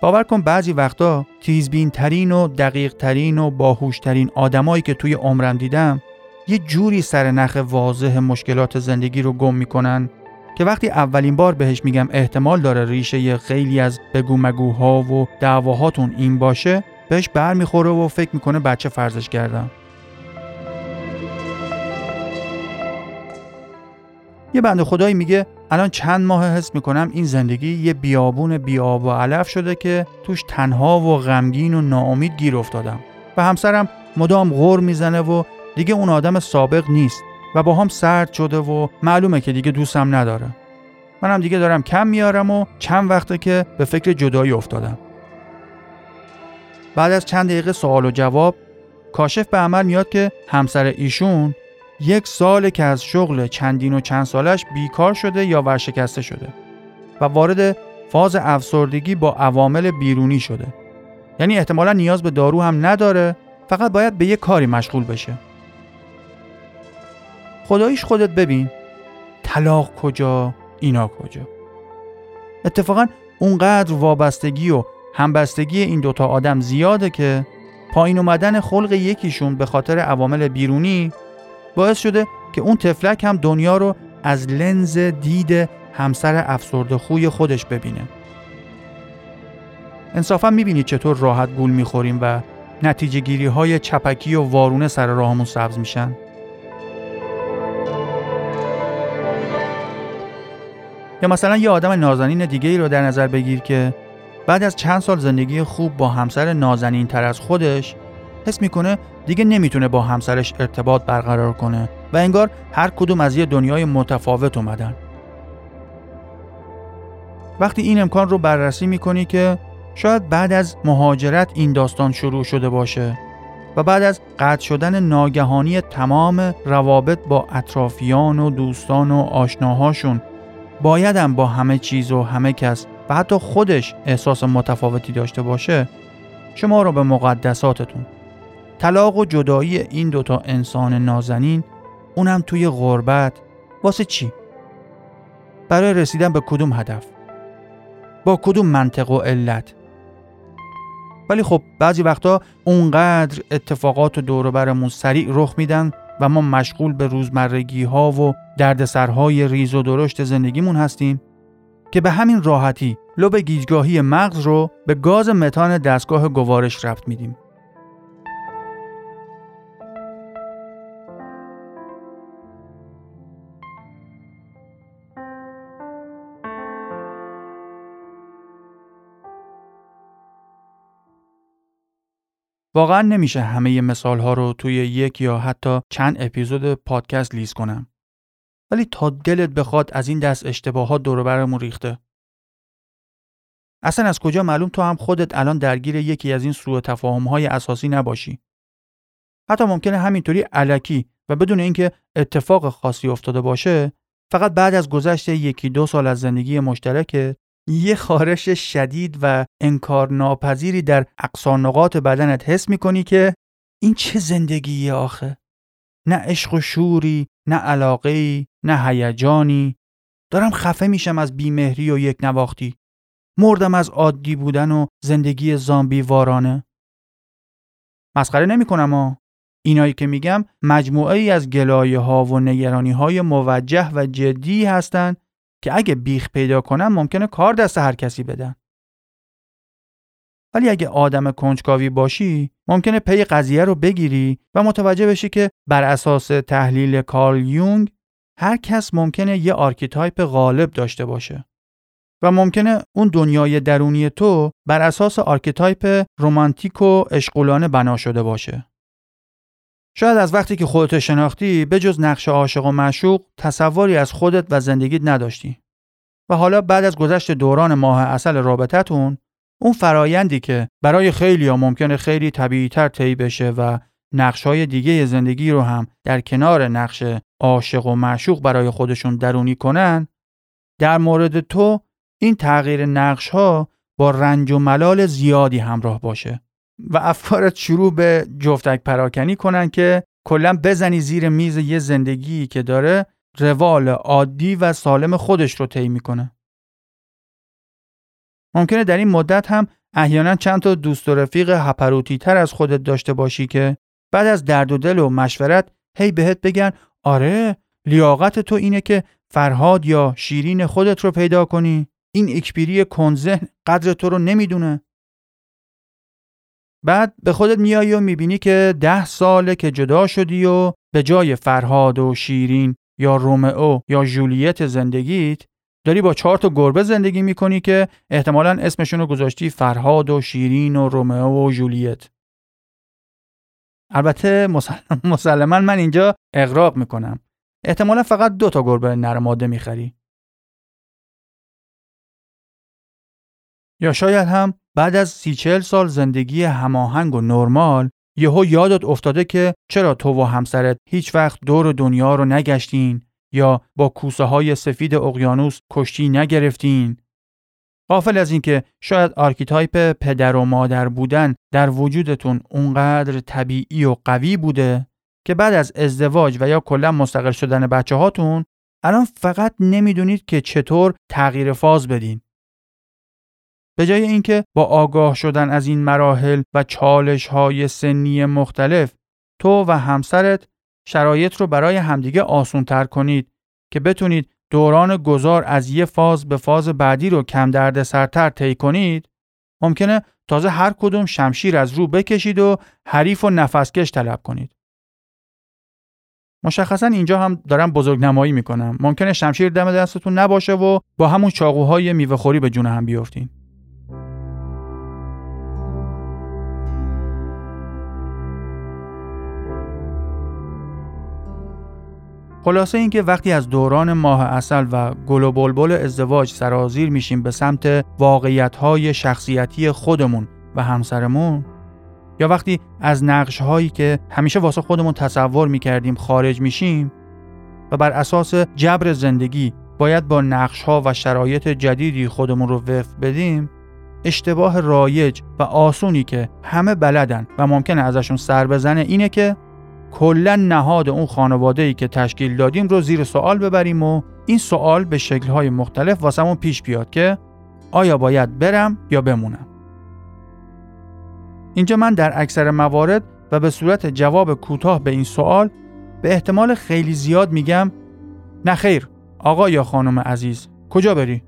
باور 0.00 0.22
کن 0.22 0.42
بعضی 0.42 0.72
وقتا 0.72 1.26
تیزبین 1.40 1.90
ترین 1.90 2.32
و 2.32 2.48
دقیق 2.48 2.92
ترین 2.92 3.38
و 3.38 3.50
باهوش 3.50 3.98
ترین 3.98 4.30
آدمایی 4.34 4.82
که 4.82 4.94
توی 4.94 5.14
عمرم 5.14 5.56
دیدم 5.56 6.02
یه 6.48 6.58
جوری 6.58 7.02
سر 7.02 7.30
نخ 7.30 7.58
واضح 7.70 8.18
مشکلات 8.18 8.78
زندگی 8.78 9.22
رو 9.22 9.32
گم 9.32 9.54
می‌کنن 9.54 10.10
که 10.58 10.64
وقتی 10.64 10.88
اولین 10.88 11.36
بار 11.36 11.54
بهش 11.54 11.84
میگم 11.84 12.08
احتمال 12.12 12.60
داره 12.60 12.84
ریشه 12.84 13.38
خیلی 13.38 13.80
از 13.80 14.00
بگو 14.14 14.36
مگوها 14.36 15.02
و 15.02 15.28
دعواهاتون 15.40 16.14
این 16.18 16.38
باشه 16.38 16.84
بهش 17.08 17.28
بر 17.28 17.54
می‌خوره 17.54 17.90
و 17.90 18.08
فکر 18.08 18.30
می‌کنه 18.32 18.58
بچه 18.58 18.88
فرزش 18.88 19.28
کردم 19.28 19.70
یه 24.54 24.60
بنده 24.60 24.84
خدایی 24.84 25.14
میگه 25.14 25.46
الان 25.70 25.88
چند 25.88 26.26
ماه 26.26 26.56
حس 26.56 26.74
می‌کنم 26.74 27.10
این 27.12 27.24
زندگی 27.24 27.74
یه 27.74 27.94
بیابون 27.94 28.58
بیاب 28.58 29.04
و 29.04 29.10
علف 29.10 29.48
شده 29.48 29.74
که 29.74 30.06
توش 30.24 30.42
تنها 30.48 31.00
و 31.00 31.18
غمگین 31.18 31.74
و 31.74 31.80
ناامید 31.80 32.32
گیر 32.36 32.56
افتادم. 32.56 32.98
و 33.36 33.44
همسرم 33.44 33.88
مدام 34.16 34.50
غور 34.50 34.80
می‌زنه 34.80 35.20
و 35.20 35.42
دیگه 35.74 35.94
اون 35.94 36.08
آدم 36.08 36.40
سابق 36.40 36.84
نیست 36.90 37.22
و 37.54 37.62
با 37.62 37.74
هم 37.74 37.88
سرد 37.88 38.32
شده 38.32 38.58
و 38.58 38.88
معلومه 39.02 39.40
که 39.40 39.52
دیگه 39.52 39.72
دوستم 39.72 40.14
نداره. 40.14 40.46
منم 41.22 41.40
دیگه 41.40 41.58
دارم 41.58 41.82
کم 41.82 42.06
میارم 42.06 42.50
و 42.50 42.64
چند 42.78 43.10
وقته 43.10 43.38
که 43.38 43.66
به 43.78 43.84
فکر 43.84 44.12
جدایی 44.12 44.52
افتادم. 44.52 44.98
بعد 46.96 47.12
از 47.12 47.24
چند 47.24 47.48
دقیقه 47.48 47.72
سوال 47.72 48.04
و 48.04 48.10
جواب 48.10 48.54
کاشف 49.12 49.46
به 49.46 49.58
عمل 49.58 49.86
میاد 49.86 50.08
که 50.08 50.32
همسر 50.48 50.84
ایشون 50.84 51.54
یک 52.00 52.26
سال 52.26 52.70
که 52.70 52.82
از 52.82 53.04
شغل 53.04 53.46
چندین 53.46 53.94
و 53.94 54.00
چند 54.00 54.24
سالش 54.24 54.64
بیکار 54.74 55.14
شده 55.14 55.44
یا 55.44 55.62
ورشکسته 55.62 56.22
شده 56.22 56.48
و 57.20 57.24
وارد 57.24 57.76
فاز 58.08 58.36
افسردگی 58.36 59.14
با 59.14 59.32
عوامل 59.32 59.90
بیرونی 59.90 60.40
شده. 60.40 60.66
یعنی 61.40 61.58
احتمالا 61.58 61.92
نیاز 61.92 62.22
به 62.22 62.30
دارو 62.30 62.62
هم 62.62 62.86
نداره 62.86 63.36
فقط 63.68 63.92
باید 63.92 64.18
به 64.18 64.26
یه 64.26 64.36
کاری 64.36 64.66
مشغول 64.66 65.04
بشه. 65.04 65.32
خداییش 67.68 68.04
خودت 68.04 68.30
ببین 68.30 68.70
طلاق 69.42 69.94
کجا 69.94 70.54
اینا 70.80 71.08
کجا. 71.08 71.40
اتفاقا 72.64 73.06
اونقدر 73.38 73.92
وابستگی 73.92 74.70
و 74.70 74.84
همبستگی 75.16 75.82
این 75.82 76.00
دوتا 76.00 76.26
آدم 76.26 76.60
زیاده 76.60 77.10
که 77.10 77.46
پایین 77.92 78.18
اومدن 78.18 78.60
خلق 78.60 78.92
یکیشون 78.92 79.54
به 79.54 79.66
خاطر 79.66 79.98
عوامل 79.98 80.48
بیرونی 80.48 81.12
باعث 81.74 81.98
شده 81.98 82.26
که 82.52 82.60
اون 82.60 82.76
تفلک 82.76 83.24
هم 83.24 83.36
دنیا 83.36 83.76
رو 83.76 83.96
از 84.22 84.48
لنز 84.48 84.98
دید 84.98 85.68
همسر 85.92 86.44
افسرده 86.46 86.98
خوی 86.98 87.28
خودش 87.28 87.64
ببینه. 87.64 88.00
انصافا 90.14 90.50
می‌بینید 90.50 90.86
چطور 90.86 91.16
راحت 91.16 91.48
گول 91.48 91.70
می‌خوریم 91.70 92.18
و 92.22 92.40
نتیجه 92.82 93.20
گیری 93.20 93.46
های 93.46 93.78
چپکی 93.78 94.34
و 94.34 94.42
وارونه 94.42 94.88
سر 94.88 95.06
راهمون 95.06 95.44
سبز 95.44 95.78
میشن. 95.78 96.16
یا 101.22 101.28
مثلا 101.28 101.56
یه 101.56 101.70
آدم 101.70 101.92
نازنین 101.92 102.44
دیگه 102.44 102.68
ای 102.68 102.78
رو 102.78 102.88
در 102.88 103.02
نظر 103.02 103.26
بگیر 103.26 103.60
که 103.60 103.94
بعد 104.46 104.62
از 104.62 104.76
چند 104.76 105.00
سال 105.00 105.18
زندگی 105.18 105.62
خوب 105.62 105.96
با 105.96 106.08
همسر 106.08 106.52
نازنین 106.52 107.06
تر 107.06 107.24
از 107.24 107.40
خودش 107.40 107.96
حس 108.46 108.62
می‌کنه 108.62 108.98
دیگه 109.26 109.44
نمی‌تونه 109.44 109.88
با 109.88 110.02
همسرش 110.02 110.54
ارتباط 110.60 111.04
برقرار 111.04 111.52
کنه 111.52 111.88
و 112.12 112.16
انگار 112.16 112.50
هر 112.72 112.90
کدوم 112.90 113.20
از 113.20 113.36
یه 113.36 113.46
دنیای 113.46 113.84
متفاوت 113.84 114.56
اومدن. 114.56 114.94
وقتی 117.60 117.82
این 117.82 118.00
امکان 118.00 118.28
رو 118.28 118.38
بررسی 118.38 118.86
می‌کنی 118.86 119.24
که 119.24 119.58
شاید 119.94 120.28
بعد 120.28 120.52
از 120.52 120.76
مهاجرت 120.84 121.50
این 121.54 121.72
داستان 121.72 122.12
شروع 122.12 122.44
شده 122.44 122.68
باشه 122.68 123.18
و 123.76 123.82
بعد 123.82 124.02
از 124.02 124.20
قطع 124.38 124.62
شدن 124.62 125.00
ناگهانی 125.00 125.80
تمام 125.80 126.54
روابط 126.64 127.18
با 127.28 127.46
اطرافیان 127.52 128.38
و 128.38 128.50
دوستان 128.50 129.10
و 129.10 129.20
آشناهاشون 129.20 130.22
بایدم 130.82 131.34
با 131.34 131.46
همه 131.46 131.78
چیز 131.78 132.12
و 132.12 132.22
همه 132.22 132.52
کس 132.52 132.86
و 133.08 133.14
حتی 133.14 133.38
خودش 133.38 133.94
احساس 134.06 134.44
متفاوتی 134.44 135.12
داشته 135.12 135.42
باشه 135.42 135.88
شما 136.54 136.82
رو 136.82 136.92
به 136.92 137.02
مقدساتتون 137.02 138.06
طلاق 138.78 139.16
و 139.16 139.24
جدایی 139.24 139.78
این 139.78 140.10
دوتا 140.10 140.42
انسان 140.44 140.94
نازنین 140.94 141.64
اونم 142.14 142.42
توی 142.46 142.68
غربت 142.68 143.32
واسه 143.84 144.04
چی؟ 144.04 144.32
برای 145.68 145.94
رسیدن 145.94 146.32
به 146.32 146.40
کدوم 146.46 146.72
هدف؟ 146.72 147.04
با 148.24 148.36
کدوم 148.42 148.66
منطق 148.66 149.10
و 149.10 149.18
علت؟ 149.18 149.74
ولی 151.30 151.42
خب 151.42 151.62
بعضی 151.78 152.02
وقتا 152.02 152.40
اونقدر 152.64 153.42
اتفاقات 153.50 154.18
و 154.18 154.20
دوروبرمون 154.20 154.88
سریع 154.88 155.26
رخ 155.30 155.54
میدن 155.58 155.90
و 156.20 156.28
ما 156.28 156.40
مشغول 156.40 156.92
به 156.92 157.06
روزمرگی 157.06 157.84
ها 157.84 158.12
و 158.12 158.34
دردسرهای 158.58 159.48
ریز 159.48 159.74
و 159.74 159.82
درشت 159.82 160.24
زندگیمون 160.24 160.76
هستیم 160.76 161.20
که 161.90 162.00
به 162.00 162.10
همین 162.10 162.42
راحتی 162.42 162.98
لب 163.16 163.36
گیجگاهی 163.36 164.00
مغز 164.00 164.40
رو 164.40 164.70
به 164.86 164.94
گاز 164.94 165.28
متان 165.28 165.78
دستگاه 165.78 166.28
گوارش 166.28 166.84
رفت 166.84 167.08
میدیم. 167.08 167.36
واقعا 182.74 183.02
نمیشه 183.02 183.40
همه 183.40 183.80
مثال 183.80 184.18
ها 184.18 184.34
رو 184.34 184.52
توی 184.52 184.74
یک 184.74 185.20
یا 185.20 185.38
حتی 185.38 185.80
چند 185.90 186.16
اپیزود 186.20 186.74
پادکست 186.74 187.34
لیز 187.34 187.52
کنم. 187.52 187.86
ولی 188.70 188.84
تا 188.84 189.10
دلت 189.10 189.50
بخواد 189.50 189.90
از 189.92 190.08
این 190.08 190.18
دست 190.18 190.46
اشتباهات 190.46 191.02
دور 191.02 191.22
برمون 191.22 191.60
ریخته. 191.60 191.98
اصلا 193.82 194.08
از 194.08 194.18
کجا 194.18 194.42
معلوم 194.42 194.68
تو 194.68 194.82
هم 194.82 194.96
خودت 194.96 195.38
الان 195.38 195.58
درگیر 195.58 195.96
یکی 195.96 196.32
از 196.32 196.42
این 196.42 196.52
سوء 196.52 196.80
تفاهم 196.80 197.28
های 197.28 197.46
اساسی 197.46 197.88
نباشی. 197.88 198.38
حتی 199.50 199.64
ممکنه 199.64 199.98
همینطوری 199.98 200.40
علکی 200.40 201.10
و 201.28 201.36
بدون 201.36 201.60
اینکه 201.60 201.92
اتفاق 202.16 202.68
خاصی 202.68 203.08
افتاده 203.08 203.40
باشه 203.40 203.92
فقط 204.32 204.52
بعد 204.52 204.74
از 204.74 204.88
گذشت 204.88 205.28
یکی 205.28 205.70
دو 205.70 205.86
سال 205.86 206.06
از 206.06 206.20
زندگی 206.20 206.60
مشترک 206.60 207.36
یه 207.68 207.94
خارش 207.94 208.48
شدید 208.48 209.18
و 209.22 209.46
انکار 209.60 210.12
ناپذیری 210.12 210.82
در 210.82 211.06
اقصانقات 211.18 211.96
بدنت 211.96 212.48
حس 212.48 212.68
می‌کنی 212.68 213.02
که 213.02 213.34
این 213.82 213.94
چه 213.94 214.18
زندگیه 214.18 214.92
آخه 214.92 215.36
نه 216.06 216.16
عشق 216.16 216.54
و 216.54 216.60
شوری 216.60 217.26
نه 217.48 217.56
علاقه 217.56 218.46
نه 218.64 218.86
هیجانی. 218.86 219.76
دارم 220.32 220.50
خفه 220.50 220.86
میشم 220.86 221.18
از 221.18 221.36
بیمهری 221.36 221.90
و 221.90 221.98
یک 221.98 222.16
نواختی. 222.22 222.74
مردم 223.38 223.74
از 223.74 223.90
عادی 223.90 224.36
بودن 224.36 224.70
و 224.70 224.86
زندگی 225.04 225.56
زامبی 225.56 226.02
وارانه. 226.02 226.64
مسخره 228.16 228.46
نمی 228.46 228.64
کنم 228.64 228.94
ها 228.94 229.18
اینایی 229.66 229.92
که 229.92 230.06
میگم 230.06 230.44
مجموعه 230.62 231.16
ای 231.18 231.30
از 231.30 231.50
گلایه 231.50 231.98
ها 231.98 232.24
و 232.24 232.40
نگرانی 232.40 232.90
های 232.90 233.20
موجه 233.20 233.90
و 233.94 234.06
جدی 234.06 234.64
هستند 234.64 235.16
که 235.64 235.76
اگه 235.76 235.94
بیخ 235.94 236.28
پیدا 236.30 236.60
کنن 236.60 236.86
ممکنه 236.86 237.26
کار 237.26 237.54
دست 237.54 237.78
هر 237.78 237.94
کسی 237.94 238.22
بدن. 238.22 238.54
ولی 240.56 240.68
اگه 240.68 240.88
آدم 240.88 241.30
کنجکاوی 241.30 241.90
باشی 241.90 242.50
ممکنه 242.68 243.00
پی 243.00 243.24
قضیه 243.24 243.64
رو 243.64 243.74
بگیری 243.74 244.38
و 244.54 244.62
متوجه 244.62 245.06
بشی 245.06 245.28
که 245.28 245.50
بر 245.66 245.82
اساس 245.82 246.26
تحلیل 246.26 247.02
کارل 247.02 247.46
یونگ 247.46 247.92
هر 248.38 248.56
کس 248.56 248.94
ممکنه 248.94 249.38
یه 249.38 249.52
archetype 249.52 250.22
غالب 250.22 250.70
داشته 250.70 251.04
باشه 251.04 251.44
و 252.22 252.32
ممکنه 252.32 252.82
اون 252.94 253.08
دنیای 253.08 253.60
درونی 253.60 254.10
تو 254.10 254.50
بر 254.66 254.82
اساس 254.82 255.18
archetype 255.18 256.06
رومانتیک 256.20 256.82
و 256.82 257.04
عشقولانه 257.10 257.68
بنا 257.68 257.96
شده 257.96 258.22
باشه. 258.22 258.66
شاید 259.96 260.18
از 260.18 260.34
وقتی 260.34 260.56
که 260.56 260.66
خودتو 260.66 260.98
شناختی 260.98 261.64
به 261.64 261.78
جز 261.78 262.00
نقش 262.00 262.28
عاشق 262.28 262.64
و 262.64 262.72
معشوق 262.72 263.22
تصوری 263.36 263.96
از 263.96 264.12
خودت 264.12 264.46
و 264.50 264.60
زندگیت 264.60 265.02
نداشتی 265.04 265.58
و 266.30 266.36
حالا 266.36 266.60
بعد 266.60 266.84
از 266.84 266.96
گذشت 266.96 267.30
دوران 267.30 267.74
ماه 267.74 268.00
اصل 268.00 268.36
رابطتون 268.36 269.18
اون 269.62 269.72
فرایندی 269.72 270.40
که 270.40 270.68
برای 270.82 271.10
خیلی 271.10 271.48
ها 271.48 271.56
ممکنه 271.56 271.96
خیلی 271.96 272.30
طبیعی 272.30 272.68
تر 272.68 272.88
طی 272.88 273.14
بشه 273.14 273.50
و 273.50 273.78
نقش 274.12 274.46
های 274.46 274.66
دیگه 274.66 275.06
زندگی 275.06 275.50
رو 275.50 275.60
هم 275.60 275.86
در 276.04 276.20
کنار 276.20 276.68
نقش 276.68 277.02
عاشق 277.40 277.86
و 277.86 277.94
معشوق 277.94 278.42
برای 278.42 278.70
خودشون 278.70 279.16
درونی 279.16 279.54
کنن 279.54 280.08
در 280.80 280.98
مورد 280.98 281.40
تو 281.40 281.80
این 282.20 282.34
تغییر 282.34 282.86
نقش 282.86 283.28
ها 283.28 283.68
با 283.98 284.10
رنج 284.10 284.52
و 284.52 284.58
ملال 284.58 285.06
زیادی 285.06 285.58
همراه 285.58 286.00
باشه 286.00 286.40
و 286.78 286.96
افکارت 286.96 287.56
شروع 287.56 287.94
به 287.94 288.26
جفتک 288.38 288.82
پراکنی 288.82 289.36
کنن 289.36 289.68
که 289.68 290.02
کلا 290.26 290.58
بزنی 290.64 291.00
زیر 291.00 291.28
میز 291.28 291.56
یه 291.56 291.78
زندگی 291.78 292.46
که 292.46 292.62
داره 292.62 293.06
روال 293.38 293.88
عادی 293.88 294.54
و 294.54 294.72
سالم 294.72 295.16
خودش 295.16 295.60
رو 295.60 295.66
طی 295.66 295.88
می‌کنه. 295.88 296.35
ممکنه 298.56 298.84
در 298.84 298.96
این 298.96 299.08
مدت 299.08 299.50
هم 299.50 299.66
احیانا 299.94 300.34
چند 300.34 300.62
تا 300.62 300.74
دوست 300.74 301.08
و 301.08 301.14
رفیق 301.14 301.50
هپروتی 301.50 302.18
تر 302.18 302.36
از 302.36 302.52
خودت 302.52 302.82
داشته 302.82 303.12
باشی 303.12 303.46
که 303.46 303.76
بعد 304.12 304.26
از 304.26 304.44
درد 304.44 304.72
و 304.72 304.78
دل 304.78 304.98
و 304.98 305.08
مشورت 305.08 305.68
هی 305.98 306.12
بهت 306.12 306.40
بگن 306.40 306.70
آره 307.02 307.56
لیاقت 307.86 308.38
تو 308.38 308.54
اینه 308.54 308.80
که 308.80 309.04
فرهاد 309.30 309.86
یا 309.86 310.14
شیرین 310.16 310.66
خودت 310.66 311.00
رو 311.00 311.10
پیدا 311.10 311.44
کنی. 311.44 311.86
این 312.14 312.36
اکبیری 312.36 312.84
کنزه 312.84 313.40
قدر 313.66 313.92
تو 313.92 314.08
رو 314.08 314.18
نمی‌دونه. 314.18 314.80
بعد 316.84 317.14
به 317.22 317.32
خودت 317.32 317.58
میایی 317.58 317.92
و 317.92 318.00
می‌بینی 318.00 318.38
که 318.38 318.74
ده 318.80 319.04
ساله 319.04 319.54
که 319.54 319.70
جدا 319.70 320.06
شدی 320.06 320.44
و 320.44 320.72
به 320.94 321.02
جای 321.02 321.36
فرهاد 321.36 321.98
و 321.98 322.14
شیرین 322.14 322.76
یا 322.98 323.16
رومئو 323.16 323.80
یا 323.88 324.04
جولیت 324.04 324.66
زندگیت 324.66 325.42
داری 325.86 326.02
با 326.02 326.14
چهار 326.14 326.38
تا 326.38 326.48
گربه 326.48 326.82
زندگی 326.82 327.22
می‌کنی 327.22 327.60
که 327.60 327.88
احتمالا 328.10 328.50
اسمشون 328.50 329.00
رو 329.00 329.06
گذاشتی 329.06 329.50
فرهاد 329.50 330.10
و 330.10 330.20
شیرین 330.20 330.76
و 330.76 330.88
رومئو 330.88 331.46
و 331.46 331.50
جولیت. 331.50 332.10
البته 333.90 334.46
مسلما 335.04 335.60
من 335.60 335.78
اینجا 335.78 336.14
اغراق 336.34 336.76
می‌کنم. 336.76 337.18
احتمالا 337.64 338.02
فقط 338.02 338.32
دو 338.32 338.50
تا 338.50 338.62
گربه 338.62 338.96
نرماده 338.96 339.46
می‌خری. 339.46 339.94
یا 343.80 343.92
شاید 343.92 344.28
هم 344.28 344.54
بعد 344.76 344.96
از 344.96 345.08
سی 345.08 345.34
چل 345.34 345.60
سال 345.60 345.88
زندگی 345.88 346.42
هماهنگ 346.42 347.14
و 347.14 347.20
نرمال 347.20 347.90
یهو 348.16 348.44
یادت 348.44 348.84
افتاده 348.84 349.24
که 349.24 349.54
چرا 349.70 349.94
تو 349.94 350.12
و 350.12 350.24
همسرت 350.24 350.76
هیچ 350.88 351.14
وقت 351.14 351.38
دور 351.46 351.72
دنیا 351.72 352.14
رو 352.14 352.24
نگشتین 352.24 353.05
یا 353.32 353.60
با 353.76 353.88
کوسه 353.88 354.24
های 354.24 354.54
سفید 354.54 354.94
اقیانوس 354.94 355.60
کشتی 355.70 356.08
نگرفتین؟ 356.08 356.96
غافل 357.88 358.18
از 358.18 358.30
اینکه 358.30 358.64
شاید 358.80 359.12
archetype 359.12 359.92
پدر 359.92 360.36
و 360.36 360.44
مادر 360.44 360.88
بودن 360.88 361.34
در 361.52 361.70
وجودتون 361.70 362.40
اونقدر 362.50 363.20
طبیعی 363.20 363.84
و 363.84 363.96
قوی 364.04 364.36
بوده 364.36 364.86
که 365.26 365.34
بعد 365.34 365.54
از 365.54 365.72
ازدواج 365.72 366.36
و 366.40 366.48
یا 366.48 366.60
کلا 366.60 366.92
مستقل 366.92 367.30
شدن 367.30 367.66
بچه 367.66 367.94
هاتون 367.94 368.44
الان 368.84 369.04
فقط 369.04 369.54
نمی‌دونید 369.60 370.24
که 370.24 370.40
چطور 370.40 370.94
تغییر 371.10 371.52
فاز 371.52 371.88
بدین. 371.88 372.20
به 373.78 373.86
جای 373.86 374.02
اینکه 374.02 374.44
با 374.56 374.64
آگاه 374.64 375.14
شدن 375.14 375.50
از 375.50 375.66
این 375.66 375.84
مراحل 375.84 376.42
و 376.54 376.62
چالش 376.62 377.26
های 377.26 377.68
سنی 377.68 378.24
مختلف 378.24 378.94
تو 379.40 379.64
و 379.68 379.70
همسرت 379.70 380.48
شرایط 380.88 381.36
رو 381.36 381.46
برای 381.46 381.76
همدیگه 381.76 382.22
آسون 382.22 382.64
تر 382.64 382.84
کنید 382.84 383.32
که 383.72 383.80
بتونید 383.80 384.30
دوران 384.50 384.96
گذار 384.96 385.44
از 385.46 385.70
یه 385.70 385.84
فاز 385.84 386.28
به 386.28 386.36
فاز 386.36 386.68
بعدی 386.68 387.10
رو 387.10 387.22
کم 387.22 387.50
درد 387.50 387.82
سرتر 387.82 388.30
طی 388.30 388.54
کنید 388.54 389.08
ممکنه 389.62 390.02
تازه 390.28 390.48
هر 390.48 390.72
کدوم 390.78 391.06
شمشیر 391.06 391.56
از 391.56 391.72
رو 391.72 391.86
بکشید 391.86 392.38
و 392.38 392.56
حریف 392.88 393.24
و 393.24 393.30
نفسکش 393.30 393.90
طلب 393.90 394.22
کنید. 394.22 394.52
مشخصا 396.44 396.86
اینجا 396.86 397.18
هم 397.18 397.34
دارم 397.34 397.72
بزرگ 397.72 398.00
نمایی 398.00 398.32
می‌کنم. 398.32 398.76
ممکنه 398.80 399.12
شمشیر 399.12 399.48
دم 399.48 399.72
دستتون 399.72 400.18
نباشه 400.18 400.52
و 400.52 400.78
با 400.96 401.08
همون 401.08 401.30
چاقوهای 401.30 401.92
میوه 401.92 402.16
خوری 402.16 402.40
به 402.40 402.50
جون 402.50 402.66
هم 402.66 402.86
بیفتین. 402.86 403.28
خلاصه 412.46 412.78
اینکه 412.78 413.02
وقتی 413.02 413.32
از 413.32 413.48
دوران 413.48 413.92
ماه 413.92 414.20
اصل 414.20 414.66
و 414.72 414.94
گل 414.94 415.22
و 415.22 415.32
بلبل 415.32 415.72
ازدواج 415.72 416.30
سرازیر 416.30 416.90
میشیم 416.90 417.22
به 417.22 417.30
سمت 417.30 417.84
واقعیت 417.98 418.92
شخصیتی 418.92 419.70
خودمون 419.70 420.28
و 420.56 420.62
همسرمون 420.62 421.44
یا 422.20 422.28
وقتی 422.28 422.60
از 422.80 423.04
نقش 423.04 423.42
هایی 423.42 423.68
که 423.68 423.98
همیشه 424.10 424.38
واسه 424.38 424.60
خودمون 424.60 424.92
تصور 424.92 425.48
می‌کردیم 425.48 425.94
خارج 425.94 426.40
میشیم 426.40 426.92
و 427.72 427.76
بر 427.76 427.90
اساس 427.90 428.34
جبر 428.34 428.92
زندگی 428.92 429.52
باید 429.78 430.08
با 430.08 430.20
نقش 430.20 430.62
ها 430.62 430.82
و 430.84 430.94
شرایط 430.94 431.48
جدیدی 431.48 432.08
خودمون 432.08 432.48
رو 432.48 432.58
وفق 432.58 433.00
بدیم 433.02 433.50
اشتباه 434.04 434.60
رایج 434.60 435.20
و 435.38 435.42
آسونی 435.42 436.04
که 436.04 436.28
همه 436.42 436.74
بلدن 436.74 437.26
و 437.38 437.46
ممکنه 437.46 437.82
ازشون 437.82 438.16
سر 438.16 438.46
بزنه 438.46 438.80
اینه 438.80 439.08
که 439.08 439.36
کلا 439.92 440.36
نهاد 440.36 440.88
اون 440.88 441.06
خانواده 441.06 441.62
ای 441.62 441.74
که 441.74 441.88
تشکیل 441.88 442.36
دادیم 442.36 442.68
رو 442.68 442.80
زیر 442.80 443.04
سوال 443.04 443.38
ببریم 443.38 443.82
و 443.82 444.02
این 444.26 444.38
سوال 444.38 444.84
به 444.84 444.98
شکلهای 444.98 445.50
مختلف 445.50 446.02
واسمون 446.02 446.34
پیش 446.34 446.62
بیاد 446.62 446.90
که 446.90 447.18
آیا 447.70 447.98
باید 447.98 448.38
برم 448.38 448.78
یا 448.90 449.00
بمونم 449.00 449.46
اینجا 451.54 451.76
من 451.76 451.94
در 451.94 452.20
اکثر 452.20 452.50
موارد 452.50 453.02
و 453.32 453.40
به 453.40 453.50
صورت 453.50 453.86
جواب 453.86 454.34
کوتاه 454.34 454.84
به 454.84 454.90
این 454.90 455.04
سوال 455.04 455.50
به 456.02 456.12
احتمال 456.12 456.54
خیلی 456.54 456.92
زیاد 456.92 457.32
میگم 457.32 457.72
نه 458.44 458.54
خیر 458.54 458.88
آقا 459.18 459.48
یا 459.48 459.64
خانم 459.64 459.98
عزیز 459.98 460.48
کجا 460.70 460.94
بری؟ 460.94 461.22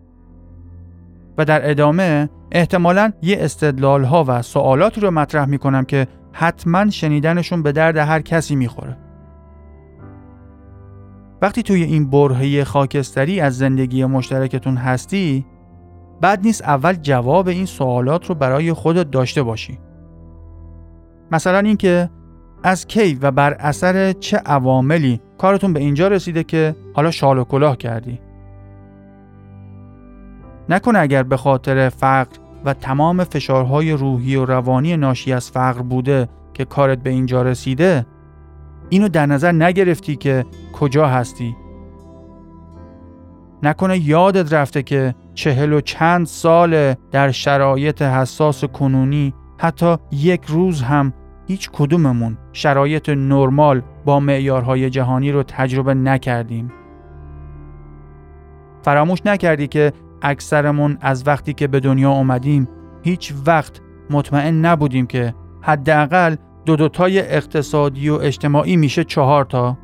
و 1.38 1.44
در 1.44 1.70
ادامه 1.70 2.28
احتمالا 2.52 3.12
یه 3.22 3.36
استدلال 3.40 4.04
ها 4.04 4.24
و 4.28 4.42
سوالاتی 4.42 5.00
رو 5.00 5.10
مطرح 5.10 5.44
می‌کنم 5.44 5.84
که 5.84 6.06
حتما 6.32 6.90
شنیدنشون 6.90 7.62
به 7.62 7.72
درد 7.72 7.96
هر 7.96 8.20
کسی 8.20 8.56
می‌خوره. 8.56 8.96
وقتی 11.42 11.62
توی 11.62 11.82
این 11.82 12.10
برهه 12.10 12.64
خاکستری 12.64 13.40
از 13.40 13.58
زندگی 13.58 14.04
مشترکتون 14.04 14.76
هستی 14.76 15.46
بعد 16.20 16.40
نیست 16.42 16.62
اول 16.62 16.92
جواب 16.92 17.48
این 17.48 17.66
سوالات 17.66 18.26
رو 18.26 18.34
برای 18.34 18.72
خودت 18.72 19.10
داشته 19.10 19.42
باشی. 19.42 19.78
مثلا 21.32 21.58
اینکه 21.58 22.10
از 22.62 22.86
کی 22.86 23.18
و 23.22 23.30
بر 23.30 23.54
اثر 23.54 24.12
چه 24.12 24.36
عواملی 24.36 25.20
کارتون 25.38 25.72
به 25.72 25.80
اینجا 25.80 26.08
رسیده 26.08 26.44
که 26.44 26.76
حالا 26.94 27.10
شال 27.10 27.38
و 27.38 27.44
کلاه 27.44 27.76
کردی؟ 27.76 28.20
نکنه 30.68 30.98
اگر 30.98 31.22
به 31.22 31.36
خاطر 31.36 31.88
فقر 31.88 32.36
و 32.64 32.74
تمام 32.74 33.24
فشارهای 33.24 33.92
روحی 33.92 34.36
و 34.36 34.44
روانی 34.44 34.96
ناشی 34.96 35.32
از 35.32 35.50
فقر 35.50 35.82
بوده 35.82 36.28
که 36.54 36.64
کارت 36.64 36.98
به 37.02 37.10
اینجا 37.10 37.42
رسیده 37.42 38.06
اینو 38.88 39.08
در 39.08 39.26
نظر 39.26 39.52
نگرفتی 39.52 40.16
که 40.16 40.44
کجا 40.72 41.06
هستی؟ 41.06 41.56
نکنه 43.62 43.98
یادت 43.98 44.52
رفته 44.52 44.82
که 44.82 45.14
چهل 45.34 45.72
و 45.72 45.80
چند 45.80 46.26
سال 46.26 46.94
در 46.94 47.30
شرایط 47.30 48.02
حساس 48.02 48.64
کنونی 48.64 49.34
حتی 49.58 49.96
یک 50.12 50.44
روز 50.48 50.82
هم 50.82 51.12
هیچ 51.46 51.70
کدوممون 51.72 52.38
شرایط 52.52 53.08
نرمال 53.08 53.82
با 54.04 54.20
معیارهای 54.20 54.90
جهانی 54.90 55.32
رو 55.32 55.42
تجربه 55.42 55.94
نکردیم. 55.94 56.72
فراموش 58.82 59.18
نکردی 59.26 59.66
که 59.66 59.92
اکثرمون 60.22 60.98
از 61.00 61.26
وقتی 61.26 61.52
که 61.52 61.66
به 61.66 61.80
دنیا 61.80 62.10
اومدیم 62.10 62.68
هیچ 63.02 63.34
وقت 63.46 63.80
مطمئن 64.10 64.64
نبودیم 64.64 65.06
که 65.06 65.34
حداقل 65.62 66.36
دو 66.64 66.76
دوتای 66.76 67.18
اقتصادی 67.18 68.08
و 68.08 68.14
اجتماعی 68.14 68.76
میشه 68.76 69.04
چهار 69.04 69.44
تا. 69.44 69.78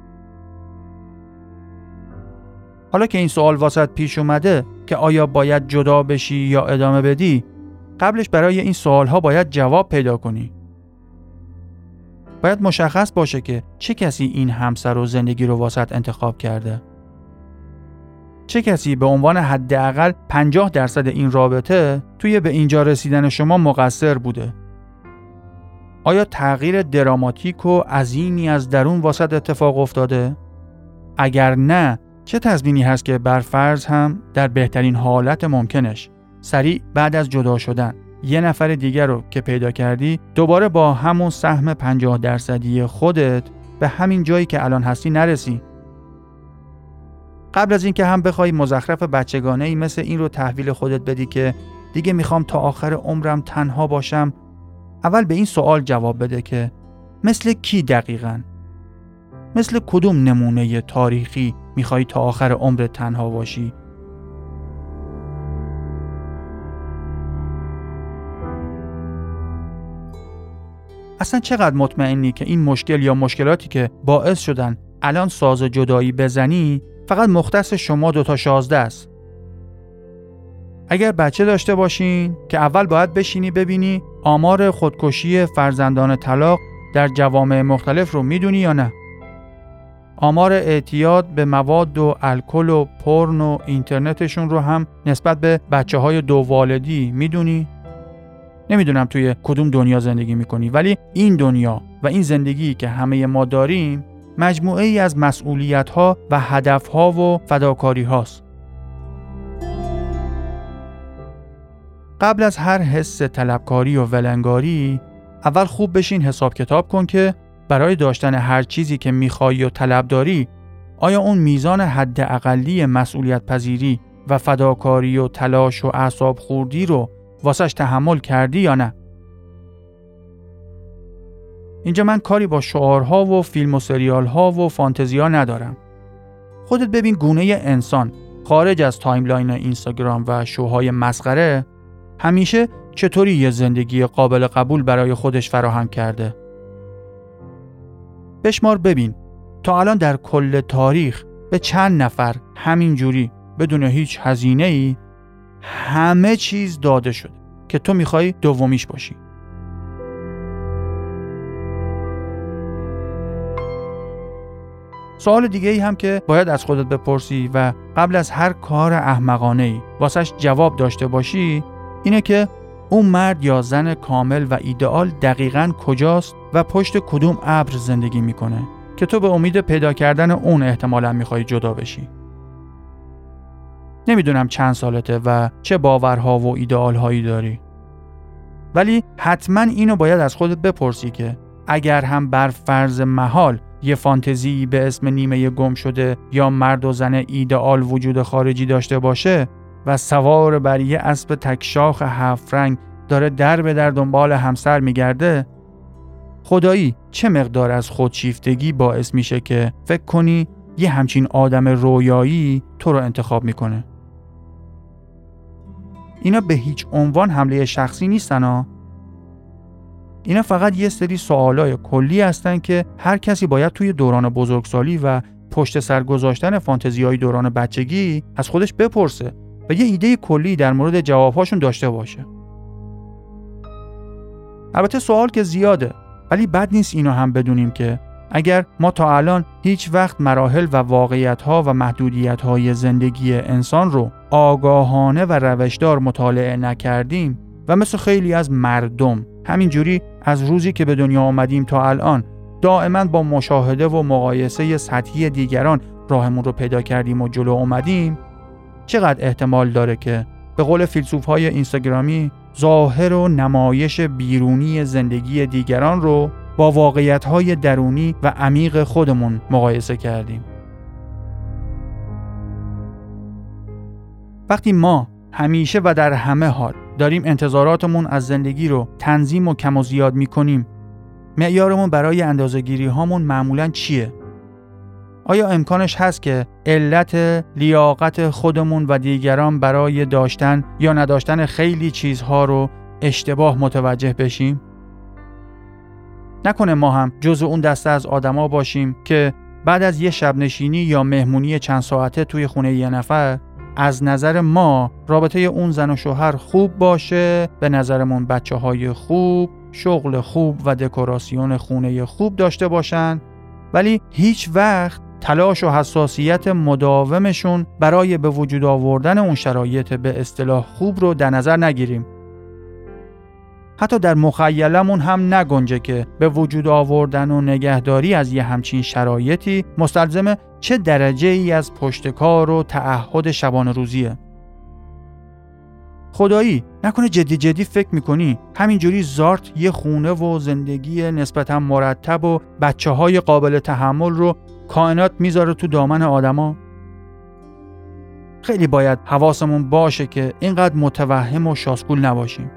حالا 2.92 3.07
که 3.07 3.18
این 3.18 3.29
سوال 3.29 3.57
واسط 3.57 3.90
پیش 3.90 4.18
اومده 4.18 4.66
که 4.87 4.97
آیا 4.97 5.27
باید 5.27 5.68
جدا 5.68 6.03
بشی 6.03 6.37
یا 6.37 6.66
ادامه 6.66 7.03
بدی 7.03 7.44
قبلش 8.01 8.29
برای 8.29 8.61
این 8.61 8.73
سوال 8.73 9.07
ها 9.07 9.20
باید 9.20 9.51
جواب 9.51 9.88
پیدا 9.88 10.16
کنی. 10.16 10.53
باید 12.42 12.62
مشخص 12.62 13.12
باشه 13.12 13.40
که 13.40 13.62
چه 13.79 13.94
کسی 13.94 14.25
این 14.25 14.51
همسر 14.51 14.99
و 14.99 15.07
زندگی 15.07 15.47
رو 15.47 15.57
واسط 15.57 15.92
انتخاب 15.92 16.38
کرده. 16.38 16.83
چه 18.46 18.62
کسی 18.62 18.96
به 18.96 19.07
عنوان 19.07 19.37
حداقل 19.37 20.12
50 20.28 20.70
درصد 20.70 21.09
این 21.09 21.30
رابطه 21.30 22.02
توی 22.18 22.40
به 22.40 22.50
اینجا 22.50 22.83
رسیدن 22.83 23.28
شما 23.28 23.59
مقصر 23.59 24.18
بوده 24.18 24.54
آیا 26.04 26.24
تغییر 26.24 26.83
دراماتیک 26.83 27.66
و 27.66 27.80
عظیمی 27.80 28.48
از 28.48 28.68
درون 28.68 29.00
واسط 29.00 29.33
اتفاق 29.33 29.78
افتاده؟ 29.78 30.37
اگر 31.16 31.54
نه 31.54 31.98
چه 32.24 32.38
تضمینی 32.38 32.83
هست 32.83 33.04
که 33.04 33.18
بر 33.18 33.40
فرض 33.40 33.87
هم 33.87 34.22
در 34.35 34.48
بهترین 34.48 34.96
حالت 34.96 35.44
ممکنش 35.44 36.11
سریع 36.40 36.83
بعد 36.94 37.16
از 37.16 37.28
جدا 37.28 37.59
شدن 37.59 37.94
یه 38.22 38.40
نفر 38.40 38.74
دیگر 38.74 39.07
رو 39.07 39.24
که 39.30 39.40
پیدا 39.40 39.70
کردی 39.70 40.20
دوباره 40.35 40.68
با 40.68 40.92
همون 40.92 41.30
سهم 41.30 41.74
50 41.74 42.18
درصدی 42.18 42.87
خودت 42.87 43.42
به 43.80 43.88
همین 43.88 44.22
جایی 44.22 44.46
که 44.46 44.64
الان 44.64 44.83
هستی 44.83 45.11
نرسی 45.11 45.61
قبل 47.54 47.74
از 47.74 47.84
اینکه 47.84 48.04
هم 48.06 48.22
بخوای 48.22 48.52
مزخرف 48.52 49.02
بچگانه 49.02 49.64
ای 49.64 49.74
مثل 49.74 50.02
این 50.02 50.18
رو 50.18 50.28
تحویل 50.28 50.72
خودت 50.72 51.00
بدی 51.00 51.26
که 51.26 51.54
دیگه 51.92 52.12
می‌خوام 52.12 52.42
تا 52.42 52.58
آخر 52.58 52.92
عمرم 52.92 53.40
تنها 53.40 53.86
باشم 53.86 54.32
اول 55.04 55.24
به 55.24 55.34
این 55.34 55.44
سوال 55.44 55.80
جواب 55.80 56.22
بده 56.22 56.42
که 56.42 56.72
مثل 57.24 57.52
کی 57.52 57.82
دقیقا؟ 57.82 58.40
مثل 59.56 59.80
کدوم 59.86 60.16
نمونه 60.16 60.80
تاریخی 60.80 61.54
می‌خوای 61.76 62.04
تا 62.04 62.20
آخر 62.20 62.52
عمر 62.52 62.86
تنها 62.86 63.30
باشی؟ 63.30 63.72
اصلا 71.20 71.40
چقدر 71.40 71.76
مطمئنی 71.76 72.32
که 72.32 72.44
این 72.44 72.60
مشکل 72.60 73.02
یا 73.02 73.14
مشکلاتی 73.14 73.68
که 73.68 73.90
باعث 74.04 74.38
شدن 74.38 74.76
الان 75.02 75.28
ساز 75.28 75.62
جدایی 75.62 76.12
بزنی 76.12 76.82
فقط 77.06 77.28
مختص 77.28 77.74
شما 77.74 78.10
دوتا 78.10 78.36
شازده 78.36 78.76
است 78.76 79.08
اگر 80.88 81.12
بچه 81.12 81.44
داشته 81.44 81.74
باشین 81.74 82.36
که 82.48 82.58
اول 82.58 82.86
باید 82.86 83.14
بشینی 83.14 83.50
ببینی 83.50 84.02
آمار 84.22 84.70
خودکشی 84.70 85.46
فرزندان 85.46 86.16
طلاق 86.16 86.58
در 86.94 87.08
جوامع 87.08 87.62
مختلف 87.62 88.10
رو 88.10 88.22
می‌دونی 88.22 88.58
یا 88.58 88.72
نه 88.72 88.92
آمار 90.16 90.52
اعتیاد 90.52 91.26
به 91.26 91.44
مواد 91.44 91.98
و 91.98 92.14
الکل 92.22 92.68
و 92.68 92.86
پرن 93.04 93.40
و 93.40 93.58
اینترنتشون 93.66 94.50
رو 94.50 94.58
هم 94.58 94.86
نسبت 95.06 95.40
به 95.40 95.60
بچه 95.72 95.98
های 95.98 96.22
دو 96.22 96.36
والدی 96.36 97.12
می‌دونی؟ 97.14 97.66
نمی‌دونم 98.70 99.05
توی 99.05 99.34
کدوم 99.42 99.70
دنیا 99.70 100.00
زندگی 100.00 100.34
می‌کنی 100.34 100.70
ولی 100.70 100.98
این 101.12 101.36
دنیا 101.36 101.80
و 102.02 102.07
این 102.07 102.22
زندگی 102.22 102.74
که 102.74 102.88
همه 102.88 103.26
ما 103.26 103.44
داریم 103.44 104.05
مجموعه 104.39 104.85
ای 104.85 104.99
از 104.99 105.18
مسئولیت 105.18 105.91
ها 105.91 106.18
و 106.30 106.41
هدف 106.41 106.87
ها 106.87 107.12
و 107.12 107.41
فداکاری 107.47 108.03
هاست. 108.03 108.45
قبل 112.20 112.43
از 112.43 112.57
هر 112.57 112.82
حس 112.82 113.22
طلبکاری 113.22 113.97
و 113.97 114.05
ولنگاری 114.05 115.01
اول 115.45 115.64
خوب 115.64 115.99
بشین 115.99 116.22
حساب 116.22 116.55
کتاب 116.55 116.89
کن 116.89 117.07
که 117.07 117.35
برای 117.68 117.97
داشتن 117.97 118.35
هر 118.35 118.62
چیزی 118.62 118.99
که 118.99 119.11
می‌خوای 119.12 119.64
و 119.64 119.70
طلب 119.70 120.09
داری 120.09 120.49
آیا 120.99 121.20
اون 121.20 121.39
میزان 121.39 121.80
حد 121.80 122.20
اقلی 122.20 122.87
مسئولیت 122.87 123.47
پذیری 123.47 124.01
و 124.28 124.39
فداکاری 124.39 125.18
و 125.18 125.28
تلاش 125.28 125.85
و 125.85 125.91
اعصاب 125.95 126.39
خوردی 126.39 126.87
رو 126.87 127.11
واسش 127.43 127.72
تحمل 127.72 128.18
کردی 128.18 128.61
یا 128.61 128.74
نه؟ 128.74 128.95
اینجا 131.85 132.05
من 132.05 132.18
کاری 132.18 132.47
با 132.47 132.61
شعارها 132.61 133.24
و 133.24 133.43
فیلم 133.43 133.74
و 133.74 133.80
سریال 133.80 134.26
ها 134.26 134.51
و 134.51 134.68
فانتزیا 134.68 135.28
ندارم. 135.28 135.76
خودت 136.66 136.89
ببین 136.89 137.14
گونه 137.14 137.61
انسان 137.64 138.12
خارج 138.45 138.82
از 138.82 138.99
timeline 138.99 139.51
اینستاگرام 139.51 140.24
و 140.28 140.45
شوهای 140.45 140.91
مسخره 140.91 141.66
همیشه 142.18 142.68
چطوری 142.95 143.32
یه 143.32 143.51
زندگی 143.51 144.05
قابل 144.05 144.47
قبول 144.47 144.82
برای 144.82 145.14
خودش 145.14 145.51
فراهم 145.51 145.89
کرده 145.89 146.37
بشمار 148.45 148.78
ببین 148.78 149.14
تا 149.62 149.80
الان 149.80 149.97
در 149.97 150.16
کل 150.16 150.61
تاریخ 150.61 151.24
به 151.51 151.59
چند 151.59 152.03
نفر 152.03 152.37
همینجوری 152.57 153.30
بدون 153.59 153.82
هیچ 153.82 154.18
هزینه 154.22 154.64
ای 154.64 154.97
همه 155.62 156.37
چیز 156.37 156.80
داده 156.80 157.12
شده 157.12 157.32
که 157.68 157.78
تو 157.78 157.95
می‌خوای 157.95 158.35
دومیش 158.41 158.87
باشی 158.87 159.16
سوال 165.18 165.48
دیگه 165.48 165.70
ای 165.70 165.78
هم 165.78 165.96
که 165.96 166.22
باید 166.26 166.48
از 166.48 166.64
خودت 166.64 166.86
بپرسی 166.86 167.50
و 167.54 167.72
قبل 167.96 168.16
از 168.16 168.30
هر 168.30 168.52
کار 168.52 168.92
احمقانه 168.92 169.62
ای 169.62 169.80
واسش 170.00 170.32
جواب 170.38 170.76
داشته 170.76 171.06
باشی 171.06 171.64
اینه 172.02 172.20
که 172.20 172.48
اون 172.90 173.06
مرد 173.06 173.44
یا 173.44 173.62
زن 173.62 173.94
کامل 173.94 174.46
و 174.50 174.58
ایدئال 174.60 175.08
دقیقا 175.08 175.72
کجاست 175.86 176.34
و 176.52 176.62
پشت 176.62 176.98
کدوم 176.98 177.38
ابر 177.42 177.72
زندگی 177.72 178.20
می‌کنه 178.20 178.62
که 178.96 179.06
تو 179.06 179.20
به 179.20 179.28
امید 179.28 179.60
پیدا 179.60 179.92
کردن 179.92 180.30
اون 180.30 180.62
احتمالا 180.62 181.12
می‌خوای 181.12 181.44
جدا 181.44 181.74
بشی. 181.74 182.08
نمی‌دونم 184.08 184.48
چند 184.48 184.72
سالته 184.72 185.20
و 185.24 185.48
چه 185.62 185.78
باورها 185.78 186.38
و 186.38 186.56
ایدئال 186.56 186.94
هایی 186.94 187.22
داری. 187.22 187.60
ولی 188.74 189.04
حتما 189.16 189.60
اینو 189.60 189.96
باید 189.96 190.20
از 190.20 190.34
خودت 190.34 190.58
بپرسی 190.58 191.10
که 191.10 191.36
اگر 191.66 192.04
هم 192.04 192.30
بر 192.30 192.48
فرض 192.48 193.00
محال 193.00 193.58
یه 193.85 193.95
فانتزی 193.95 194.66
به 194.66 194.87
اسم 194.87 195.09
نیمه 195.09 195.51
گم 195.51 195.74
شده 195.74 196.16
یا 196.32 196.51
مرد 196.51 196.85
و 196.85 196.93
زن 196.93 197.14
ایدئال 197.14 197.82
وجود 197.82 198.22
خارجی 198.22 198.66
داشته 198.66 198.99
باشه 198.99 199.49
و 199.87 199.97
سوار 199.97 200.59
بر 200.59 200.80
یه 200.80 200.99
اسب 200.99 201.35
تکشاخ 201.35 202.03
هفت 202.03 202.55
رنگ 202.55 202.78
داره 203.09 203.30
در 203.30 203.62
به 203.62 203.74
در 203.74 203.91
دنبال 203.91 204.32
همسر 204.32 204.80
میگرده؟ 204.80 205.47
خدایی 206.45 206.95
چه 207.11 207.28
مقدار 207.28 207.70
از 207.70 207.91
خودشیفتگی 207.91 208.72
باعث 208.72 209.14
میشه 209.14 209.41
که 209.41 209.72
فکر 209.85 210.05
کنی 210.05 210.49
یه 210.78 210.91
همچین 210.91 211.26
آدم 211.26 211.68
رویایی 211.68 212.62
تو 212.78 212.93
رو 212.93 212.99
انتخاب 212.99 213.45
می‌کنه؟ 213.45 213.85
اینا 216.22 216.41
به 216.41 216.55
هیچ 216.55 216.87
عنوان 216.93 217.30
حمله 217.30 217.64
شخصی 217.64 218.09
نیستن 218.09 218.43
ها 218.43 218.66
اینا 220.27 220.43
فقط 220.43 220.79
یه 220.79 220.89
سری 220.89 221.16
سوالای 221.16 221.79
کلی 221.83 222.20
هستن 222.20 222.59
که 222.59 222.85
هر 222.99 223.18
کسی 223.18 223.47
باید 223.47 223.72
توی 223.72 223.93
دوران 223.93 224.29
بزرگسالی 224.29 224.99
و 224.99 225.20
پشت 225.51 225.81
سر 225.81 226.03
گذاشتن 226.03 226.59
های 227.05 227.16
دوران 227.16 227.49
بچگی 227.49 228.22
از 228.37 228.49
خودش 228.49 228.72
بپرسه 228.72 229.33
و 229.70 229.72
یه 229.72 229.85
ایده 229.85 230.16
کلی 230.16 230.57
در 230.57 230.72
مورد 230.72 231.01
جوابهاشون 231.01 231.59
داشته 231.59 231.91
باشه. 231.91 232.27
البته 234.75 234.99
سوال 234.99 235.29
که 235.29 235.43
زیاده 235.43 235.93
ولی 236.31 236.47
بد 236.47 236.68
نیست 236.72 236.95
اینو 236.95 237.11
هم 237.11 237.33
بدونیم 237.33 237.70
که 237.70 238.01
اگر 238.31 238.64
ما 238.81 238.91
تا 238.91 239.16
الان 239.16 239.45
هیچ 239.62 239.91
وقت 239.93 240.20
مراحل 240.20 240.66
و 240.72 240.77
واقعیت 240.77 241.43
ها 241.43 241.62
و 241.62 241.75
محدودیت 241.75 242.41
های 242.41 242.75
زندگی 242.75 243.35
انسان 243.35 243.91
رو 243.91 244.11
آگاهانه 244.31 245.25
و 245.25 245.33
روشدار 245.33 245.99
مطالعه 245.99 246.57
نکردیم 246.57 247.39
و 247.68 247.77
مثل 247.77 247.99
خیلی 247.99 248.35
از 248.35 248.51
مردم 248.51 249.27
همینجوری 249.47 250.03
از 250.25 250.43
روزی 250.43 250.72
که 250.72 250.85
به 250.85 250.95
دنیا 250.95 251.22
آمدیم 251.22 251.64
تا 251.64 251.89
الان 251.89 252.25
دائما 252.62 253.05
با 253.05 253.22
مشاهده 253.22 253.89
و 253.89 254.03
مقایسه 254.03 254.77
سطحی 254.77 255.31
دیگران 255.31 255.81
راهمون 256.09 256.45
رو 256.45 256.53
پیدا 256.53 256.83
کردیم 256.83 257.22
و 257.22 257.29
جلو 257.29 257.51
اومدیم 257.51 258.18
چقدر 258.87 259.27
احتمال 259.27 259.70
داره 259.70 259.97
که 259.97 260.27
به 260.57 260.62
قول 260.62 260.87
فیلسوف 260.87 261.25
های 261.25 261.47
اینستاگرامی 261.47 262.31
ظاهر 262.59 263.12
و 263.12 263.29
نمایش 263.29 264.01
بیرونی 264.01 264.85
زندگی 264.85 265.47
دیگران 265.47 266.03
رو 266.03 266.31
با 266.57 266.72
واقعیت 266.72 267.25
های 267.25 267.57
درونی 267.57 268.14
و 268.22 268.29
عمیق 268.29 268.85
خودمون 268.85 269.41
مقایسه 269.51 269.97
کردیم. 269.97 270.45
وقتی 274.49 274.72
ما 274.72 275.09
همیشه 275.33 275.81
و 275.85 275.95
در 275.95 276.12
همه 276.12 276.47
حال 276.47 276.75
داریم 276.99 277.22
انتظاراتمون 277.24 278.07
از 278.07 278.26
زندگی 278.26 278.68
رو 278.68 278.88
تنظیم 278.99 279.49
و 279.49 279.55
کم 279.55 279.76
و 279.76 279.82
زیاد 279.82 280.14
می 280.14 280.26
کنیم 280.26 280.66
معیارمون 281.38 281.90
برای 281.90 282.22
اندازهگیری 282.22 282.86
هامون 282.86 283.22
معمولا 283.22 283.68
چیه؟ 283.68 284.12
آیا 285.24 285.49
امکانش 285.49 285.97
هست 285.97 286.22
که 286.22 286.47
علت 286.66 287.45
لیاقت 287.57 288.30
خودمون 288.30 288.86
و 288.86 288.99
دیگران 288.99 289.61
برای 289.61 290.05
داشتن 290.05 290.64
یا 290.80 290.92
نداشتن 290.92 291.47
خیلی 291.47 291.90
چیزها 291.90 292.45
رو 292.45 292.70
اشتباه 293.03 293.59
متوجه 293.59 294.12
بشیم؟ 294.12 294.61
نکنه 296.45 296.74
ما 296.74 296.90
هم 296.90 297.12
جز 297.20 297.42
اون 297.42 297.61
دسته 297.61 297.90
از 297.90 298.07
آدما 298.07 298.49
باشیم 298.49 298.97
که 299.05 299.34
بعد 299.64 299.82
از 299.82 300.01
یه 300.01 300.11
شب 300.11 300.36
نشینی 300.36 300.78
یا 300.78 301.03
مهمونی 301.03 301.59
چند 301.59 301.80
ساعته 301.80 302.24
توی 302.24 302.47
خونه 302.47 302.72
یه 302.72 302.90
نفر 302.90 303.38
از 303.77 304.03
نظر 304.03 304.41
ما 304.41 304.91
رابطه 305.09 305.39
اون 305.39 305.70
زن 305.70 305.91
و 305.91 305.97
شوهر 305.97 306.33
خوب 306.33 306.79
باشه 306.79 307.49
به 307.61 307.68
نظرمون 307.68 308.27
بچه 308.27 308.57
های 308.57 308.93
خوب 308.93 309.51
شغل 309.72 310.20
خوب 310.20 310.61
و 310.64 310.75
دکوراسیون 310.75 311.57
خونه 311.57 312.05
خوب 312.05 312.37
داشته 312.37 312.68
باشن 312.68 313.20
ولی 313.75 314.01
هیچ 314.11 314.51
وقت 314.55 315.01
تلاش 315.20 315.64
و 315.64 315.70
حساسیت 315.70 316.49
مداومشون 316.49 317.66
برای 317.81 318.18
به 318.18 318.29
وجود 318.29 318.64
آوردن 318.64 319.18
اون 319.18 319.35
شرایط 319.35 319.95
به 319.95 320.20
اصطلاح 320.20 320.64
خوب 320.79 321.01
رو 321.01 321.14
در 321.14 321.31
نظر 321.31 321.57
نگیریم. 321.57 322.07
حتی 323.77 323.99
در 323.99 324.14
مخیلمون 324.14 325.01
هم 325.01 325.35
نگنجه 325.35 325.79
که 325.79 326.07
به 326.18 326.29
وجود 326.29 326.68
آوردن 326.68 327.31
و 327.31 327.41
نگهداری 327.41 328.14
از 328.14 328.33
یه 328.33 328.43
همچین 328.43 328.83
شرایطی 328.83 329.64
مستلزم 329.79 330.37
چه 330.61 330.79
درجه 330.79 331.29
ای 331.29 331.53
از 331.53 331.75
پشتکار 331.75 332.51
و 332.51 332.62
تعهد 332.62 333.31
شبان 333.31 333.68
روزیه. 333.68 334.18
خدایی 336.12 336.64
نکنه 336.85 337.09
جدی 337.09 337.37
جدی 337.37 337.64
فکر 337.64 337.89
می‌کنی؟ 337.93 338.39
همینجوری 338.57 339.03
زارت 339.03 339.53
یه 339.57 339.70
خونه 339.70 340.12
و 340.12 340.39
زندگی 340.39 341.11
نسبتا 341.11 341.61
مرتب 341.61 342.25
و 342.25 342.39
بچه 342.61 342.91
های 342.91 343.20
قابل 343.20 343.59
تحمل 343.59 344.11
رو 344.11 344.37
کائنات 344.68 345.12
می‌ذاره 345.18 345.55
تو 345.55 345.66
دامن 345.66 346.03
آدما؟ 346.03 346.57
خیلی 348.43 348.66
باید 348.66 348.99
حواسمون 349.05 349.70
باشه 349.70 350.07
که 350.07 350.33
اینقدر 350.41 350.75
متوهم 350.75 351.47
و 351.47 351.55
شاسکول 351.55 351.99
نباشیم. 352.01 352.51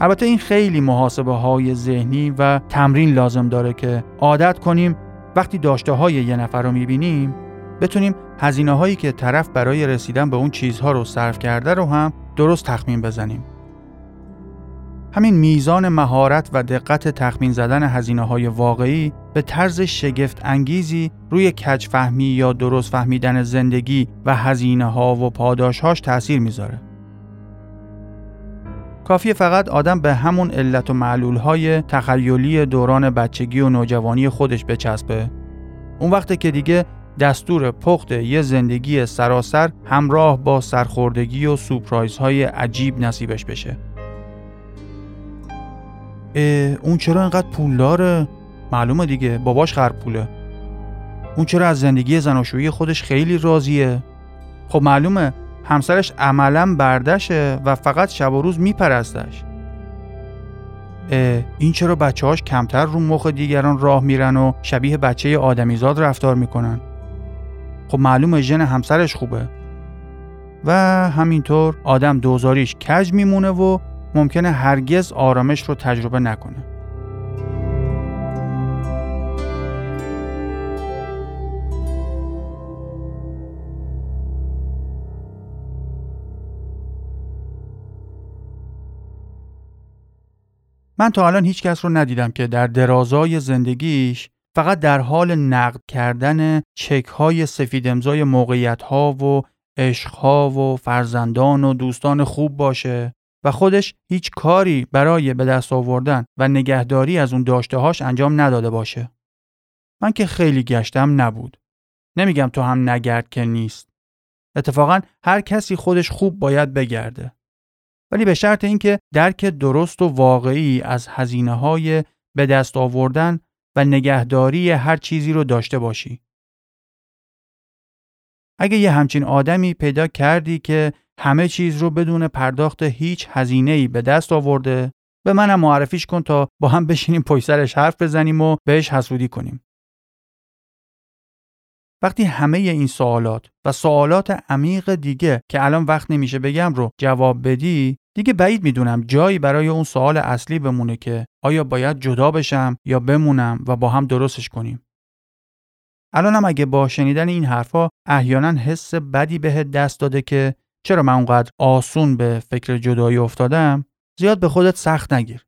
البته 0.00 0.26
این 0.26 0.38
خیلی 0.38 0.80
محاسبه 0.80 1.32
های 1.32 1.74
ذهنی 1.74 2.30
و 2.38 2.58
تمرین 2.68 3.14
لازم 3.14 3.48
داره 3.48 3.72
که 3.72 4.04
عادت 4.20 4.58
کنیم 4.58 4.96
وقتی 5.36 5.58
داشته 5.58 5.92
های 5.92 6.14
یه 6.14 6.36
نفر 6.36 6.62
رو 6.62 6.72
می‌بینیم 6.72 7.34
بتونیم 7.80 8.14
هزینه 8.38 8.72
هایی 8.72 8.96
که 8.96 9.12
طرف 9.12 9.48
برای 9.48 9.86
رسیدن 9.86 10.30
به 10.30 10.36
اون 10.36 10.50
چیزها 10.50 10.92
رو 10.92 11.04
صرف 11.04 11.38
کرده 11.38 11.74
رو 11.74 11.84
هم 11.86 12.12
درست 12.36 12.64
تخمین 12.64 13.00
بزنیم. 13.00 13.44
همین 15.12 15.34
میزان 15.34 15.88
مهارت 15.88 16.50
و 16.52 16.62
دقت 16.62 17.08
تخمین 17.08 17.52
زدن 17.52 17.82
هزینه 17.82 18.22
های 18.22 18.46
واقعی 18.46 19.12
به 19.34 19.42
طرز 19.42 19.80
شگفت 19.80 20.40
انگیزی 20.44 21.10
روی 21.30 21.52
کج 21.52 21.88
فهمی 21.88 22.24
یا 22.24 22.52
درست 22.52 22.92
فهمیدن 22.92 23.42
زندگی 23.42 24.08
و 24.24 24.36
هزینه 24.36 24.84
ها 24.84 25.14
و 25.14 25.30
پاداشهاش 25.30 26.00
تأثیر 26.00 26.40
می‌ذاره. 26.40 26.87
کافی 29.08 29.32
فقط 29.32 29.68
آدم 29.68 30.00
به 30.00 30.14
همون 30.14 30.50
علت 30.50 30.90
و 30.90 30.94
معلول 30.94 31.36
های 31.36 31.82
تخیلی 31.82 32.66
دوران 32.66 33.10
بچگی 33.10 33.60
و 33.60 33.68
نوجوانی 33.68 34.28
خودش 34.28 34.64
بچسبه. 34.64 35.30
اون 35.98 36.10
وقته 36.10 36.36
که 36.36 36.50
دیگه 36.50 36.84
دستور 37.20 37.70
پخت 37.70 38.12
یه 38.12 38.42
زندگی 38.42 39.06
سراسر 39.06 39.70
همراه 39.84 40.36
با 40.36 40.60
سرخوردگی 40.60 41.46
و 41.46 41.56
سورپرایزهای 41.56 42.42
عجیب 42.42 43.00
نصیبش 43.00 43.44
بشه. 43.44 43.76
اون 46.82 46.98
چرا 46.98 47.20
اینقدر 47.20 47.46
پول 47.48 47.76
داره؟ 47.76 48.28
معلومه 48.72 49.06
دیگه 49.06 49.38
باباش 49.38 49.72
خر 49.72 49.92
پوله. 49.92 50.28
اون 51.36 51.46
چرا 51.46 51.66
از 51.66 51.80
زندگی 51.80 52.20
زناشویی 52.20 52.70
خودش 52.70 53.02
خیلی 53.02 53.38
راضیه؟ 53.38 54.02
خب 54.68 54.82
معلومه 54.82 55.32
همسرش 55.68 56.12
عملا 56.18 56.74
بردشه 56.78 57.58
و 57.64 57.74
فقط 57.74 58.08
شب 58.08 58.32
و 58.32 58.42
روز 58.42 58.60
میپرستش. 58.60 59.44
این 61.58 61.72
چرا 61.72 61.94
بچه 61.94 62.26
هاش 62.26 62.42
کمتر 62.42 62.84
رو 62.84 63.00
مخ 63.00 63.26
دیگران 63.26 63.78
راه 63.78 64.02
میرن 64.02 64.36
و 64.36 64.52
شبیه 64.62 64.96
بچه 64.96 65.38
آدمیزاد 65.38 66.00
رفتار 66.00 66.34
می‌کنن؟ 66.34 66.80
خب 67.88 67.98
معلومه 67.98 68.40
ژن 68.40 68.60
همسرش 68.60 69.14
خوبه 69.14 69.48
و 70.64 70.72
همینطور 71.10 71.76
آدم 71.84 72.18
دوزاریش 72.18 72.74
کج 72.74 73.12
میمونه 73.12 73.50
و 73.50 73.78
ممکنه 74.14 74.50
هرگز 74.50 75.12
آرامش 75.12 75.62
رو 75.62 75.74
تجربه 75.74 76.18
نکنه 76.18 76.64
من 90.98 91.10
تا 91.10 91.26
الان 91.26 91.44
هیچ 91.44 91.62
کس 91.62 91.84
رو 91.84 91.90
ندیدم 91.90 92.30
که 92.30 92.46
در 92.46 92.66
درازای 92.66 93.40
زندگیش 93.40 94.30
فقط 94.54 94.80
در 94.80 94.98
حال 94.98 95.34
نقد 95.34 95.80
کردن 95.88 96.62
چک 96.74 97.06
های 97.06 97.46
سفید 97.46 97.88
امضای 97.88 98.24
موقعیت 98.24 98.82
ها 98.82 99.12
و 99.12 99.42
عشق 99.76 100.24
و 100.24 100.76
فرزندان 100.76 101.64
و 101.64 101.74
دوستان 101.74 102.24
خوب 102.24 102.56
باشه 102.56 103.14
و 103.44 103.50
خودش 103.52 103.94
هیچ 104.08 104.30
کاری 104.30 104.86
برای 104.92 105.34
به 105.34 105.44
دست 105.44 105.72
آوردن 105.72 106.24
و 106.36 106.48
نگهداری 106.48 107.18
از 107.18 107.32
اون 107.32 107.42
داشته 107.42 107.76
هاش 107.76 108.02
انجام 108.02 108.40
نداده 108.40 108.70
باشه. 108.70 109.10
من 110.02 110.12
که 110.12 110.26
خیلی 110.26 110.62
گشتم 110.62 111.20
نبود. 111.22 111.56
نمیگم 112.16 112.48
تو 112.48 112.62
هم 112.62 112.90
نگرد 112.90 113.28
که 113.28 113.44
نیست. 113.44 113.88
اتفاقا 114.56 115.00
هر 115.24 115.40
کسی 115.40 115.76
خودش 115.76 116.10
خوب 116.10 116.38
باید 116.38 116.74
بگرده. 116.74 117.32
ولی 118.12 118.24
به 118.24 118.34
شرط 118.34 118.64
اینکه 118.64 118.98
درک 119.14 119.44
درست 119.44 120.02
و 120.02 120.08
واقعی 120.08 120.80
از 120.82 121.08
هزینه 121.08 121.54
های 121.54 122.04
به 122.36 122.46
دست 122.46 122.76
آوردن 122.76 123.40
و 123.76 123.84
نگهداری 123.84 124.70
هر 124.70 124.96
چیزی 124.96 125.32
رو 125.32 125.44
داشته 125.44 125.78
باشی. 125.78 126.20
اگه 128.60 128.76
یه 128.76 128.90
همچین 128.90 129.24
آدمی 129.24 129.74
پیدا 129.74 130.06
کردی 130.06 130.58
که 130.58 130.92
همه 131.20 131.48
چیز 131.48 131.82
رو 131.82 131.90
بدون 131.90 132.28
پرداخت 132.28 132.82
هیچ 132.82 133.26
هزینه 133.30 133.70
ای 133.70 133.88
به 133.88 134.02
دست 134.02 134.32
آورده 134.32 134.92
به 135.24 135.32
منم 135.32 135.60
معرفیش 135.60 136.06
کن 136.06 136.22
تا 136.22 136.48
با 136.60 136.68
هم 136.68 136.86
بشینیم 136.86 137.22
پشت 137.22 137.44
سرش 137.44 137.74
حرف 137.74 138.02
بزنیم 138.02 138.40
و 138.40 138.56
بهش 138.66 138.92
حسودی 138.92 139.28
کنیم. 139.28 139.60
وقتی 142.02 142.24
همه 142.24 142.58
این 142.58 142.86
سوالات 142.86 143.46
و 143.64 143.72
سوالات 143.72 144.44
عمیق 144.48 144.94
دیگه 144.94 145.40
که 145.50 145.64
الان 145.64 145.84
وقت 145.84 146.10
نمیشه 146.10 146.38
بگم 146.38 146.74
رو 146.74 146.90
جواب 146.98 147.48
بدی 147.48 147.96
دیگه 148.16 148.32
بعید 148.32 148.64
می‌دونم 148.64 149.00
جایی 149.00 149.38
برای 149.38 149.68
اون 149.68 149.84
سوال 149.84 150.16
اصلی 150.16 150.58
بمونه 150.58 150.96
که 150.96 151.26
آیا 151.44 151.64
باید 151.64 152.00
جدا 152.00 152.30
بشم 152.30 152.76
یا 152.84 153.00
بمونم 153.00 153.64
و 153.66 153.76
با 153.76 153.88
هم 153.88 154.06
درستش 154.06 154.48
کنیم. 154.48 154.82
الانم 156.12 156.44
اگه 156.44 156.66
با 156.66 156.88
شنیدن 156.88 157.28
این 157.28 157.44
حرفا 157.44 157.88
احیانا 158.06 158.52
حس 158.52 158.94
بدی 158.94 159.38
بهت 159.38 159.70
دست 159.70 160.00
داده 160.00 160.22
که 160.22 160.54
چرا 160.86 161.02
من 161.02 161.12
اونقدر 161.12 161.50
آسون 161.58 162.16
به 162.16 162.42
فکر 162.50 162.78
جدایی 162.78 163.16
افتادم 163.16 163.84
زیاد 164.20 164.40
به 164.40 164.48
خودت 164.48 164.76
سخت 164.76 165.12
نگیر. 165.12 165.44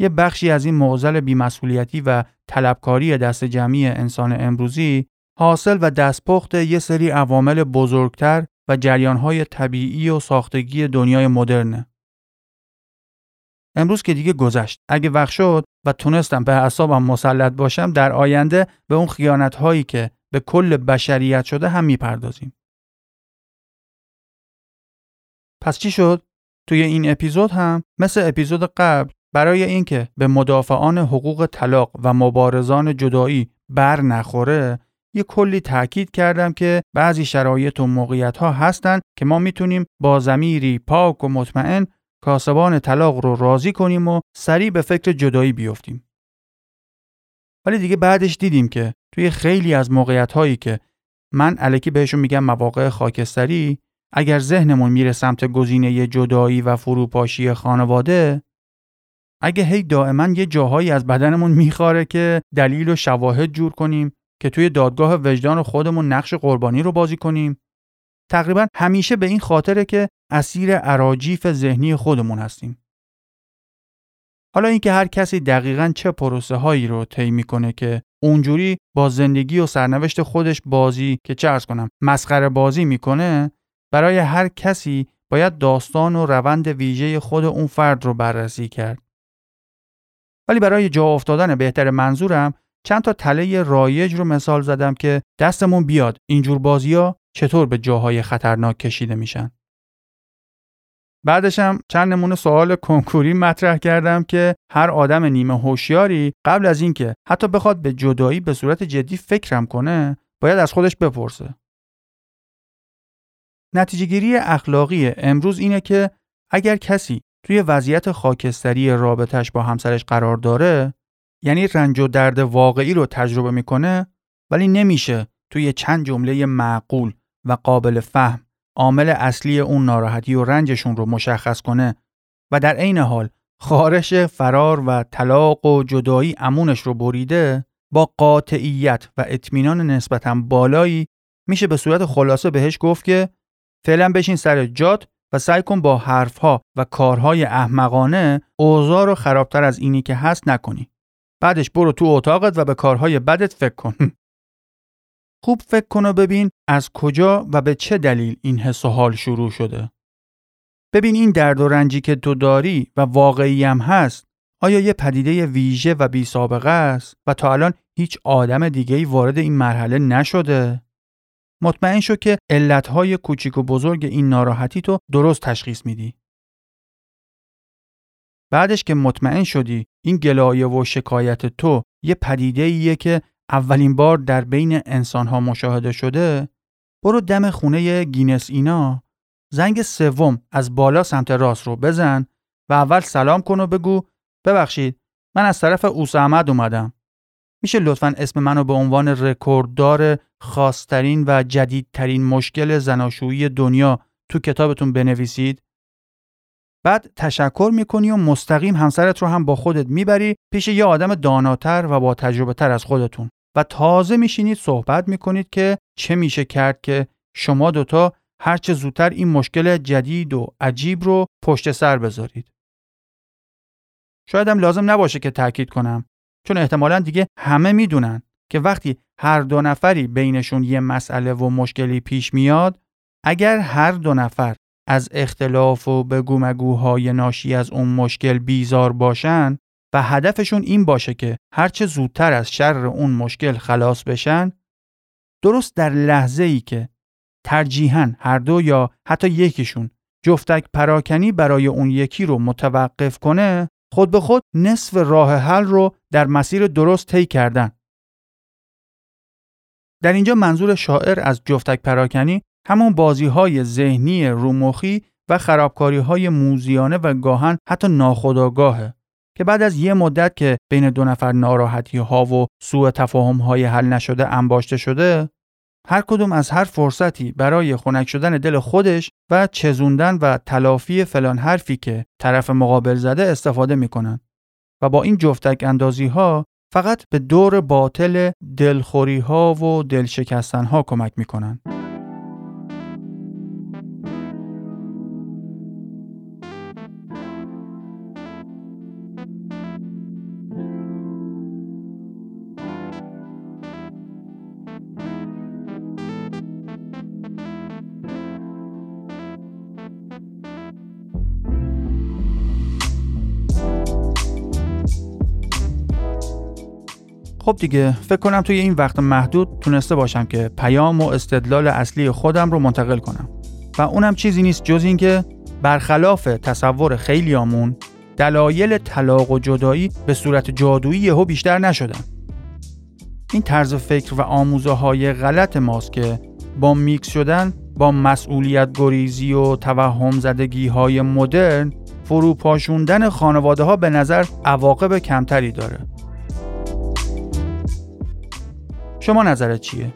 یه 0.00 0.08
بخشی 0.08 0.50
از 0.50 0.64
این 0.64 0.74
معضل 0.74 1.20
بیمسئولیتی 1.20 2.00
و 2.00 2.24
طلبکاری 2.48 3.18
دست 3.18 3.44
جمعی 3.44 3.86
انسان 3.86 4.40
امروزی 4.40 5.06
حاصل 5.38 5.78
و 5.80 5.90
دستپخت 5.90 6.54
یه 6.54 6.78
سری 6.78 7.10
عوامل 7.10 7.64
بزرگتر 7.64 8.46
و 8.68 8.76
جریانهای 8.76 9.44
طبیعی 9.44 10.10
و 10.10 10.20
ساختگی 10.20 10.88
دنیای 10.88 11.26
مدرنه. 11.26 11.86
امروز 13.76 14.02
که 14.02 14.14
دیگه 14.14 14.32
گذشت. 14.32 14.80
اگه 14.88 15.10
وقت 15.10 15.30
شد 15.30 15.64
و 15.86 15.92
تونستم 15.92 16.44
به 16.44 16.54
حسابم 16.54 17.02
مسلط 17.02 17.52
باشم 17.52 17.92
در 17.92 18.12
آینده 18.12 18.66
به 18.88 18.94
اون 18.94 19.06
خیانت 19.06 19.54
هایی 19.54 19.84
که 19.84 20.10
به 20.32 20.40
کل 20.40 20.76
بشریت 20.76 21.44
شده 21.44 21.68
هم 21.68 21.84
می‌پردازیم. 21.84 22.52
پس 25.62 25.78
چی 25.78 25.90
شد؟ 25.90 26.22
توی 26.68 26.82
این 26.82 27.10
اپیزود 27.10 27.50
هم 27.50 27.82
مثل 27.98 28.28
اپیزود 28.28 28.64
قبل 28.76 29.12
برای 29.34 29.62
اینکه 29.62 30.08
به 30.16 30.26
مدافعان 30.26 30.98
حقوق 30.98 31.48
طلاق 31.52 31.90
و 32.02 32.14
مبارزان 32.14 32.96
جدایی 32.96 33.50
بر 33.68 34.00
نخوره 34.00 34.78
یه 35.14 35.22
کلی 35.22 35.60
تاکید 35.60 36.10
کردم 36.10 36.52
که 36.52 36.82
بعضی 36.94 37.24
شرایط 37.24 37.80
و 37.80 37.86
موقعیت 37.86 38.36
ها 38.36 38.52
هستن 38.52 39.00
که 39.18 39.24
ما 39.24 39.38
می‌تونیم 39.38 39.84
با 40.02 40.20
زمیری 40.20 40.78
پاک 40.78 41.24
و 41.24 41.28
مطمئن 41.28 41.86
کاسبان 42.24 42.78
طلاق 42.78 43.24
رو 43.24 43.36
راضی 43.36 43.72
کنیم 43.72 44.08
و 44.08 44.20
سریع 44.36 44.70
به 44.70 44.82
فکر 44.82 45.12
جدایی 45.12 45.52
بیفتیم. 45.52 46.04
ولی 47.66 47.78
دیگه 47.78 47.96
بعدش 47.96 48.36
دیدیم 48.36 48.68
که 48.68 48.94
توی 49.14 49.30
خیلی 49.30 49.74
از 49.74 49.90
موقعیت 49.90 50.32
هایی 50.32 50.56
که 50.56 50.80
من 51.34 51.56
علکی 51.56 51.90
بهشون 51.90 52.20
میگم 52.20 52.44
مواقع 52.44 52.88
خاکستری 52.88 53.78
اگر 54.12 54.38
ذهنمون 54.38 54.92
میره 54.92 55.12
سمت 55.12 55.44
گزینه 55.44 56.06
جدایی 56.06 56.62
و 56.62 56.76
فروپاشی 56.76 57.54
خانواده 57.54 58.42
اگه 59.42 59.64
هی 59.64 59.82
دائما 59.82 60.28
یه 60.28 60.46
جاهایی 60.46 60.90
از 60.90 61.06
بدنمون 61.06 61.50
میخواره 61.50 62.04
که 62.04 62.42
دلیل 62.56 62.88
و 62.88 62.96
شواهد 62.96 63.52
جور 63.52 63.72
کنیم 63.72 64.12
که 64.40 64.50
توی 64.50 64.70
دادگاه 64.70 65.14
وجدان 65.24 65.62
خودمون 65.62 66.12
نقش 66.12 66.34
قربانی 66.34 66.82
رو 66.82 66.92
بازی 66.92 67.16
کنیم 67.16 67.60
تقریبا 68.30 68.66
همیشه 68.74 69.16
به 69.16 69.26
این 69.26 69.40
خاطره 69.40 69.84
که 69.84 70.08
اسیر 70.32 70.76
عراجیف 70.76 71.52
ذهنی 71.52 71.96
خودمون 71.96 72.38
هستیم 72.38 72.78
حالا 74.54 74.68
اینکه 74.68 74.92
هر 74.92 75.06
کسی 75.06 75.40
دقیقا 75.40 75.92
چه 75.96 76.12
پروسه 76.12 76.56
هایی 76.56 76.86
رو 76.86 77.04
طی 77.04 77.30
می‌کنه 77.30 77.72
که 77.72 78.02
اونجوری 78.22 78.76
با 78.96 79.08
زندگی 79.08 79.58
و 79.58 79.66
سرنوشت 79.66 80.22
خودش 80.22 80.62
بازی 80.66 81.18
که 81.24 81.34
چه 81.34 81.48
ارز 81.48 81.66
کنم 81.66 81.88
مسخره 82.02 82.48
بازی 82.48 82.84
می‌کنه 82.84 83.50
برای 83.92 84.18
هر 84.18 84.48
کسی 84.48 85.06
باید 85.30 85.58
داستان 85.58 86.16
و 86.16 86.26
روند 86.26 86.68
ویژه 86.68 87.20
خود 87.20 87.44
اون 87.44 87.66
فرد 87.66 88.04
رو 88.04 88.14
بررسی 88.14 88.68
کرد. 88.68 88.98
ولی 90.48 90.60
برای 90.60 90.88
جا 90.88 91.06
افتادن 91.06 91.54
بهتر 91.54 91.90
منظورم 91.90 92.54
چند 92.84 93.02
تا 93.02 93.12
تله 93.12 93.62
رایج 93.62 94.14
رو 94.14 94.24
مثال 94.24 94.62
زدم 94.62 94.94
که 94.94 95.22
دستمون 95.40 95.86
بیاد 95.86 96.16
اینجور 96.30 96.58
بازی 96.58 96.94
ها 96.94 97.16
چطور 97.36 97.66
به 97.66 97.78
جاهای 97.78 98.22
خطرناک 98.22 98.78
کشیده 98.78 99.14
میشن. 99.14 99.50
بعدش 101.24 101.58
هم 101.58 101.80
چند 101.88 102.12
نمونه 102.12 102.34
سوال 102.34 102.76
کنکوری 102.76 103.32
مطرح 103.32 103.76
کردم 103.76 104.22
که 104.22 104.54
هر 104.72 104.90
آدم 104.90 105.24
نیمه 105.24 105.58
هوشیاری 105.58 106.32
قبل 106.44 106.66
از 106.66 106.80
اینکه 106.80 107.14
حتی 107.28 107.48
بخواد 107.48 107.82
به 107.82 107.92
جدایی 107.92 108.40
به 108.40 108.54
صورت 108.54 108.82
جدی 108.82 109.16
فکرم 109.16 109.66
کنه 109.66 110.16
باید 110.42 110.58
از 110.58 110.72
خودش 110.72 110.96
بپرسه 110.96 111.54
نتیجهگیری 113.74 114.36
اخلاقی 114.36 115.12
امروز 115.16 115.58
اینه 115.58 115.80
که 115.80 116.10
اگر 116.50 116.76
کسی 116.76 117.20
توی 117.46 117.62
وضعیت 117.62 118.12
خاکستری 118.12 118.90
رابطش 118.90 119.50
با 119.50 119.62
همسرش 119.62 120.04
قرار 120.04 120.36
داره 120.36 120.94
یعنی 121.42 121.66
رنج 121.66 122.00
و 122.00 122.08
درد 122.08 122.38
واقعی 122.38 122.94
رو 122.94 123.06
تجربه 123.06 123.50
می‌کنه 123.50 124.06
ولی 124.50 124.68
نمیشه 124.68 125.26
توی 125.50 125.72
چند 125.72 126.06
جمله 126.06 126.46
معقول 126.46 127.12
و 127.44 127.52
قابل 127.52 128.00
فهم 128.00 128.46
عامل 128.76 129.08
اصلی 129.08 129.60
اون 129.60 129.84
ناراحتی 129.84 130.34
و 130.34 130.44
رنجشون 130.44 130.96
رو 130.96 131.06
مشخص 131.06 131.60
کنه 131.60 131.94
و 132.52 132.60
در 132.60 132.76
عین 132.76 132.98
حال 132.98 133.28
خارش 133.60 134.14
فرار 134.14 134.80
و 134.86 135.02
طلاق 135.02 135.66
و 135.66 135.82
جدایی 135.82 136.34
امونش 136.38 136.80
رو 136.80 136.94
بریده 136.94 137.64
با 137.92 138.12
قاطعیت 138.16 139.08
و 139.16 139.24
اطمینان 139.26 139.90
نسبتا 139.90 140.34
بالایی 140.34 141.06
میشه 141.48 141.66
به 141.66 141.76
صورت 141.76 142.04
خلاصه 142.04 142.50
بهش 142.50 142.78
گفت 142.80 143.04
که 143.04 143.28
فعلا 143.86 144.12
بشین 144.12 144.36
سر 144.36 144.66
جات 144.66 145.06
و 145.32 145.38
سعی 145.38 145.62
کن 145.62 145.80
با 145.80 145.98
حرفها 145.98 146.62
و 146.76 146.84
کارهای 146.84 147.44
احمقانه 147.44 148.40
اوضاع 148.56 149.06
رو 149.06 149.14
خرابتر 149.14 149.64
از 149.64 149.78
اینی 149.78 150.02
که 150.02 150.14
هست 150.14 150.48
نکنی. 150.48 150.90
بعدش 151.40 151.70
برو 151.70 151.92
تو 151.92 152.04
اتاقت 152.04 152.58
و 152.58 152.64
به 152.64 152.74
کارهای 152.74 153.18
بدت 153.18 153.52
فکر 153.52 153.74
کن. 153.74 153.94
خوب 155.44 155.62
فکر 155.66 155.86
کن 155.90 156.06
و 156.06 156.12
ببین 156.12 156.50
از 156.68 156.90
کجا 156.94 157.46
و 157.52 157.60
به 157.60 157.74
چه 157.74 157.98
دلیل 157.98 158.36
این 158.42 158.58
حس 158.58 158.84
و 158.84 158.88
حال 158.88 159.12
شروع 159.12 159.50
شده. 159.50 159.90
ببین 160.94 161.14
این 161.14 161.30
درد 161.30 161.60
و 161.60 161.68
رنجی 161.68 162.00
که 162.00 162.16
تو 162.16 162.34
داری 162.34 162.92
و 162.96 163.00
واقعی 163.00 163.64
هم 163.64 163.80
هست 163.80 164.24
آیا 164.62 164.80
یه 164.80 164.92
پدیده 164.92 165.46
ویژه 165.46 165.94
و 165.94 166.08
بی 166.08 166.24
سابقه 166.24 166.70
است 166.70 167.16
و 167.26 167.34
تا 167.34 167.52
الان 167.52 167.72
هیچ 167.98 168.18
آدم 168.24 168.68
دیگه 168.68 169.06
وارد 169.06 169.38
این 169.38 169.52
مرحله 169.52 169.98
نشده؟ 169.98 170.82
مطمئن 171.62 172.00
شو 172.00 172.16
که 172.16 172.38
علتهای 172.50 173.16
کوچیک 173.16 173.58
و 173.58 173.62
بزرگ 173.62 174.04
این 174.04 174.28
ناراحتیتو 174.28 174.98
درست 175.12 175.42
تشخیص 175.42 175.86
میدی. 175.86 176.14
بعدش 178.50 178.84
که 178.84 178.94
مطمئن 178.94 179.44
شدی 179.44 179.86
این 180.04 180.16
گلایه 180.16 180.66
و 180.66 180.84
شکایت 180.84 181.46
تو 181.46 181.82
یه 182.02 182.14
پدیده 182.14 182.62
ایه 182.62 182.96
که 182.96 183.22
اولین 183.50 183.96
بار 183.96 184.18
در 184.18 184.44
بین 184.44 184.80
انسانها 184.86 185.40
مشاهده 185.40 185.92
شده 185.92 186.48
برو 187.04 187.20
دم 187.20 187.50
خونه 187.50 188.04
گینس 188.04 188.50
اینا. 188.50 189.02
زنگ 189.52 189.82
سوم 189.82 190.42
از 190.52 190.74
بالا 190.74 191.02
سمت 191.02 191.30
راست 191.30 191.66
رو 191.66 191.76
بزن 191.76 192.26
و 192.70 192.72
اول 192.72 193.00
سلام 193.00 193.42
کن 193.42 193.60
و 193.60 193.66
بگو 193.66 194.02
ببخشید 194.46 195.00
من 195.36 195.44
از 195.44 195.60
طرف 195.60 195.84
اوس 195.84 196.14
احمد 196.14 196.50
اومدم. 196.50 196.92
میشه 197.62 197.78
لطفا 197.78 198.14
اسم 198.16 198.40
منو 198.40 198.64
به 198.64 198.72
عنوان 198.72 199.08
رکورددار 199.08 200.18
خاصترین 200.40 201.24
و 201.26 201.42
جدیدترین 201.42 202.24
مشکل 202.24 202.78
زناشویی 202.78 203.48
دنیا 203.48 204.00
تو 204.30 204.38
کتابتون 204.38 204.92
بنویسید؟ 204.92 205.62
بعد 206.84 207.12
تشکر 207.16 207.70
می‌کنی 207.74 208.10
و 208.10 208.16
مستقیم 208.16 208.76
همسرت 208.76 209.18
رو 209.18 209.28
هم 209.28 209.44
با 209.44 209.56
خودت 209.56 209.86
می‌بری 209.86 210.34
پیش 210.52 210.68
یه 210.68 210.84
آدم 210.84 211.14
داناتر 211.14 211.86
و 211.90 212.00
با 212.00 212.14
تجربه 212.14 212.54
تر 212.54 212.70
از 212.70 212.84
خودتون 212.84 213.30
و 213.56 213.62
تازه 213.62 214.16
میشینید 214.16 214.58
صحبت 214.58 215.08
می‌کنید 215.08 215.50
که 215.50 215.78
چه 215.98 216.14
میشه 216.14 216.44
کرد 216.44 216.80
که 216.80 217.06
شما 217.36 217.70
دوتا 217.70 218.12
هرچه 218.42 218.74
زودتر 218.74 219.10
این 219.10 219.28
مشکل 219.28 219.76
جدید 219.76 220.34
و 220.34 220.54
عجیب 220.60 221.04
رو 221.04 221.26
پشت 221.44 221.72
سر 221.72 221.98
بذارید. 221.98 222.48
شاید 224.30 224.48
هم 224.48 224.58
لازم 224.58 224.90
نباشه 224.90 225.18
که 225.18 225.30
تاکید 225.30 225.70
کنم 225.70 226.04
چون 226.46 226.58
احتمالا 226.58 227.00
دیگه 227.00 227.26
همه 227.38 227.72
می‌دونن 227.72 228.22
که 228.50 228.60
وقتی 228.60 228.98
هر 229.20 229.40
دو 229.40 229.62
نفری 229.62 230.06
بینشون 230.06 230.64
یه 230.64 230.80
مسئله 230.80 231.34
و 231.34 231.50
مشکلی 231.50 232.00
پیش 232.00 232.34
میاد 232.34 232.80
اگر 233.24 233.58
هر 233.58 233.92
دو 233.92 234.14
نفر 234.14 234.56
از 234.88 235.08
اختلاف 235.12 235.88
و 235.88 236.04
بگو 236.04 236.38
مگوهای 236.38 237.12
ناشی 237.12 237.54
از 237.54 237.70
اون 237.70 237.88
مشکل 237.88 238.38
بیزار 238.38 238.92
باشن 238.92 239.58
و 239.94 240.02
هدفشون 240.02 240.62
این 240.62 240.84
باشه 240.84 241.14
که 241.14 241.36
هرچه 241.54 241.86
زودتر 241.86 242.32
از 242.32 242.52
شر 242.52 242.86
اون 242.86 243.10
مشکل 243.10 243.52
خلاص 243.52 244.02
بشن 244.02 244.52
درست 245.44 245.76
در 245.76 245.90
لحظه 245.90 246.42
ای 246.42 246.60
که 246.60 246.88
ترجیحاً 247.46 248.14
هر 248.18 248.38
دو 248.38 248.62
یا 248.62 248.90
حتی 249.08 249.28
یکیشون 249.28 249.90
جفتک 250.24 250.64
پراکنی 250.74 251.32
برای 251.32 251.66
اون 251.66 251.90
یکی 251.90 252.26
رو 252.26 252.38
متوقف 252.38 253.18
کنه 253.18 253.68
خود 253.92 254.10
به 254.10 254.20
خود 254.20 254.42
نصف 254.54 254.96
راه 254.96 255.34
حل 255.34 255.64
رو 255.64 255.96
در 256.12 256.26
مسیر 256.26 256.66
درست 256.66 257.06
طی 257.06 257.26
کردن. 257.26 257.72
در 260.02 260.12
اینجا 260.12 260.34
منظور 260.34 260.74
شاعر 260.74 261.20
از 261.20 261.42
جفتک 261.44 261.82
پراکنی 261.82 262.42
همون 262.68 262.94
بازی 262.94 263.26
های 263.26 263.64
ذهنی 263.64 264.28
رومخی 264.28 265.02
و 265.28 265.38
خرابکاری 265.38 265.96
های 265.96 266.28
موزیانه 266.28 266.96
و 266.96 267.14
گاهن 267.14 267.58
حتی 267.68 267.88
ناخداگاهه 267.88 268.94
که 269.36 269.44
بعد 269.44 269.62
از 269.62 269.76
یه 269.76 269.94
مدت 269.94 270.36
که 270.36 270.58
بین 270.70 270.90
دو 270.90 271.04
نفر 271.04 271.32
ناراحتی 271.32 271.98
ها 271.98 272.24
و 272.24 272.46
سوء 272.62 272.90
تفاهم 272.90 273.36
های 273.36 273.64
حل 273.64 273.86
نشده 273.86 274.34
انباشته 274.34 274.76
شده 274.76 275.28
هر 275.88 276.00
کدوم 276.06 276.32
از 276.32 276.50
هر 276.50 276.64
فرصتی 276.64 277.32
برای 277.32 277.76
خنک 277.76 278.08
شدن 278.08 278.38
دل 278.38 278.58
خودش 278.58 279.10
و 279.30 279.46
چزوندن 279.46 280.18
و 280.22 280.38
تلافی 280.38 281.04
فلان 281.04 281.38
حرفی 281.38 281.76
که 281.76 282.04
طرف 282.20 282.50
مقابل 282.50 282.94
زده 282.94 283.22
استفاده 283.22 283.74
می‌کنن 283.74 284.20
و 284.82 284.88
با 284.88 285.02
این 285.02 285.16
جفتک 285.16 285.64
اندازی 285.66 286.06
ها 286.06 286.44
فقط 286.72 287.04
به 287.10 287.18
دور 287.18 287.60
باطل 287.60 288.30
دلخوری 288.56 289.18
ها 289.18 289.54
و 289.54 289.82
دلشکستن 289.82 290.64
ها 290.64 290.82
کمک 290.82 291.12
می‌کنن. 291.16 291.60
خب 317.48 317.56
دیگه 317.56 317.92
فکر 317.92 318.16
کنم 318.16 318.40
توی 318.40 318.58
این 318.58 318.72
وقت 318.72 318.98
محدود 318.98 319.48
تونسته 319.60 319.94
باشم 319.94 320.24
که 320.24 320.50
پیام 320.58 321.00
و 321.00 321.08
استدلال 321.08 321.68
اصلی 321.68 322.10
خودم 322.10 322.50
رو 322.50 322.58
منتقل 322.58 322.98
کنم. 322.98 323.28
و 323.78 323.82
اونم 323.82 324.14
چیزی 324.14 324.42
نیست 324.42 324.64
جز 324.64 324.84
اینکه 324.84 325.24
برخلاف 325.62 326.24
تصور 326.24 326.96
خیلیامون 326.96 327.76
دلایل 328.16 328.78
طلاق 328.78 329.30
و 329.30 329.38
جدایی 329.38 329.90
به 330.06 330.14
صورت 330.14 330.50
جادویی 330.50 331.00
یهو 331.00 331.24
بیشتر 331.24 331.58
نشدن. 331.58 332.00
این 333.32 333.42
طرز 333.42 333.74
فکر 333.74 334.14
و 334.14 334.20
آموزه 334.20 334.72
های 334.72 335.12
غلط 335.12 335.56
ماست 335.56 335.92
که 335.92 336.20
با 336.60 336.74
میکس 336.74 337.08
شدن 337.08 337.52
با 337.76 337.92
مسئولیت 337.92 338.68
گریزی 338.78 339.32
و 339.32 339.56
توهم 339.56 340.10
زدگی 340.10 340.66
های 340.66 341.02
مدرن 341.02 341.72
فروپاشوندن 342.04 343.08
خانواده 343.08 343.62
ها 343.62 343.76
به 343.76 343.90
نظر 343.90 344.24
عواقب 344.44 344.98
کمتری 344.98 345.52
داره. 345.52 345.78
شما 349.08 349.22
نظرت 349.22 349.60
چیه؟ 349.60 349.92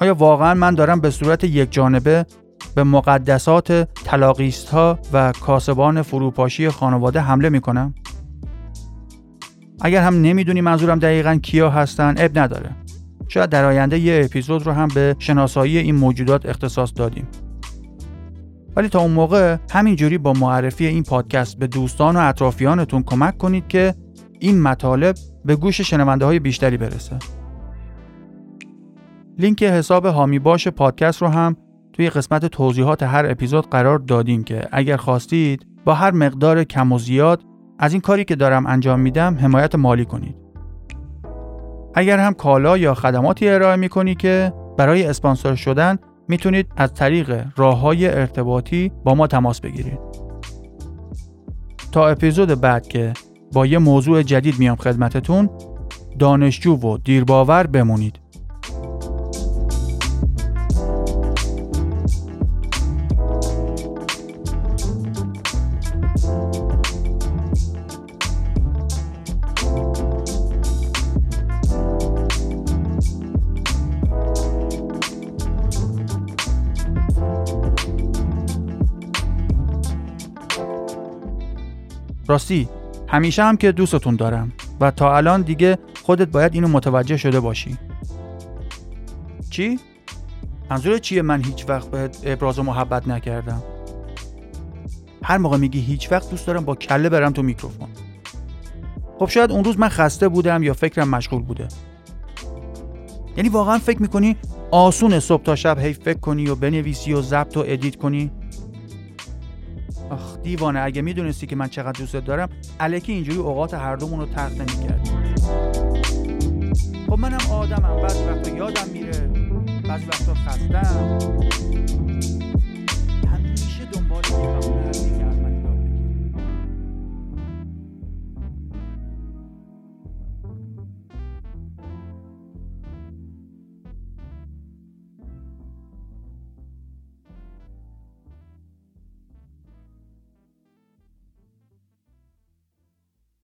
آیا 0.00 0.14
واقعا 0.14 0.54
من 0.54 0.74
دارم 0.74 1.00
به 1.00 1.10
صورت 1.10 1.44
یک 1.44 1.72
جانبه 1.72 2.26
به 2.74 2.84
مقدسات 2.84 3.88
طلاقیست 4.04 4.68
ها 4.68 4.98
و 5.12 5.32
کاسبان 5.32 6.02
فروپاشی 6.02 6.68
خانواده 6.68 7.20
حمله 7.20 7.48
می 7.48 7.60
کنم؟ 7.60 7.94
اگر 9.80 10.02
هم 10.02 10.22
نمی‌دونی 10.22 10.60
منظورم 10.60 10.98
دقیقا 10.98 11.36
کیا 11.42 11.70
هستن 11.70 12.14
اب 12.18 12.38
نداره 12.38 12.70
شاید 13.28 13.50
در 13.50 13.64
آینده 13.64 13.98
یه 13.98 14.22
اپیزود 14.24 14.66
رو 14.66 14.72
هم 14.72 14.88
به 14.94 15.16
شناسایی 15.18 15.78
این 15.78 15.94
موجودات 15.94 16.46
اختصاص 16.46 16.92
دادیم 16.96 17.28
ولی 18.76 18.88
تا 18.88 19.00
اون 19.00 19.10
موقع 19.10 19.56
همینجوری 19.70 20.18
با 20.18 20.32
معرفی 20.32 20.86
این 20.86 21.02
پادکست 21.02 21.58
به 21.58 21.66
دوستان 21.66 22.16
و 22.16 22.20
اطرافیانتون 22.20 23.02
کمک 23.02 23.38
کنید 23.38 23.68
که 23.68 23.94
این 24.38 24.62
مطالب 24.62 25.14
به 25.44 25.56
گوش 25.56 25.80
شنونده 25.80 26.24
های 26.24 26.38
بیشتری 26.38 26.76
برسه 26.76 27.18
لینک 29.38 29.62
حساب 29.62 30.06
هامی 30.06 30.38
باش 30.38 30.68
پادکست 30.68 31.22
رو 31.22 31.28
هم 31.28 31.56
توی 31.92 32.10
قسمت 32.10 32.46
توضیحات 32.46 33.02
هر 33.02 33.26
اپیزود 33.26 33.70
قرار 33.70 33.98
دادیم 33.98 34.44
که 34.44 34.68
اگر 34.72 34.96
خواستید 34.96 35.66
با 35.84 35.94
هر 35.94 36.10
مقدار 36.10 36.64
کم 36.64 36.92
و 36.92 36.98
زیاد 36.98 37.42
از 37.78 37.92
این 37.92 38.00
کاری 38.00 38.24
که 38.24 38.36
دارم 38.36 38.66
انجام 38.66 39.00
میدم 39.00 39.38
حمایت 39.40 39.74
مالی 39.74 40.04
کنید. 40.04 40.36
اگر 41.94 42.18
هم 42.18 42.34
کالا 42.34 42.78
یا 42.78 42.94
خدماتی 42.94 43.48
ارائه 43.48 43.76
می‌کنی 43.76 44.14
که 44.14 44.52
برای 44.78 45.04
اسپانسر 45.04 45.54
شدن 45.54 45.98
می‌تونید 46.28 46.66
از 46.76 46.94
طریق 46.94 47.44
راه 47.56 47.80
های 47.80 48.08
ارتباطی 48.08 48.92
با 49.04 49.14
ما 49.14 49.26
تماس 49.26 49.60
بگیرید. 49.60 49.98
تا 51.92 52.08
اپیزود 52.08 52.60
بعد 52.60 52.88
که 52.88 53.12
با 53.52 53.66
یه 53.66 53.78
موضوع 53.78 54.22
جدید 54.22 54.58
میام 54.58 54.76
خدمتتون 54.76 55.50
دانشجو 56.18 56.74
و 56.74 56.98
دیرباور 56.98 57.66
بمونید. 57.66 58.27
راستی 82.38 82.68
همیشه 83.08 83.42
هم 83.42 83.56
که 83.56 83.72
دوستتون 83.72 84.16
دارم 84.16 84.52
و 84.80 84.90
تا 84.90 85.16
الان 85.16 85.42
دیگه 85.42 85.78
خودت 86.04 86.28
باید 86.28 86.54
اینو 86.54 86.68
متوجه 86.68 87.16
شده 87.16 87.40
باشی 87.40 87.76
چی؟ 89.50 89.78
منظور 90.70 90.98
چیه 90.98 91.22
من 91.22 91.44
هیچ 91.44 91.68
وقت 91.68 91.90
بهت 91.90 92.20
ابراز 92.24 92.58
محبت 92.58 93.08
نکردم؟ 93.08 93.62
هر 95.22 95.38
موقع 95.38 95.56
میگی 95.56 95.80
هیچ 95.80 96.12
وقت 96.12 96.30
دوست 96.30 96.46
دارم 96.46 96.64
با 96.64 96.74
کله 96.74 97.08
برم 97.08 97.32
تو 97.32 97.42
میکروفون 97.42 97.88
خب 99.18 99.28
شاید 99.28 99.52
اون 99.52 99.64
روز 99.64 99.78
من 99.78 99.88
خسته 99.88 100.28
بودم 100.28 100.62
یا 100.62 100.74
فکرم 100.74 101.08
مشغول 101.08 101.42
بوده 101.42 101.68
یعنی 103.36 103.48
واقعا 103.48 103.78
فکر 103.78 104.02
می‌کنی 104.02 104.36
آسونه 104.70 105.20
صبح 105.20 105.42
تا 105.42 105.56
شب 105.56 105.78
هی 105.78 105.92
فکر 105.92 106.18
کنی 106.18 106.48
و 106.48 106.54
بنویسی 106.54 107.12
و 107.12 107.22
ضبط 107.22 107.56
و 107.56 107.64
edit 107.66 107.96
کنی 107.96 108.30
آخ 110.10 110.38
دیوانه 110.42 110.80
اگه 110.80 111.02
می‌دونستی 111.02 111.46
که 111.46 111.56
من 111.56 111.68
چقدر 111.68 112.00
دوست 112.00 112.16
دارم 112.16 112.48
الکی 112.80 113.12
اینجوری 113.12 113.38
اوقات 113.38 113.74
هر 113.74 113.96
دومون 113.96 114.20
رو 114.20 114.26
ترخ 114.26 114.52
نمی‌کرد 114.52 115.08
خب 117.06 117.18
منم 117.18 117.50
آدمم 117.52 118.02
بعضی 118.02 118.24
وقتا 118.24 118.50
یادم 118.50 118.88
میره 118.92 119.30
بعضی 119.88 120.06
وقتا 120.06 120.34
خستم. 120.34 121.18
یعنی 121.72 122.28
همیشه 123.26 123.84
دنبال 123.92 124.22
میمونم 124.30 124.87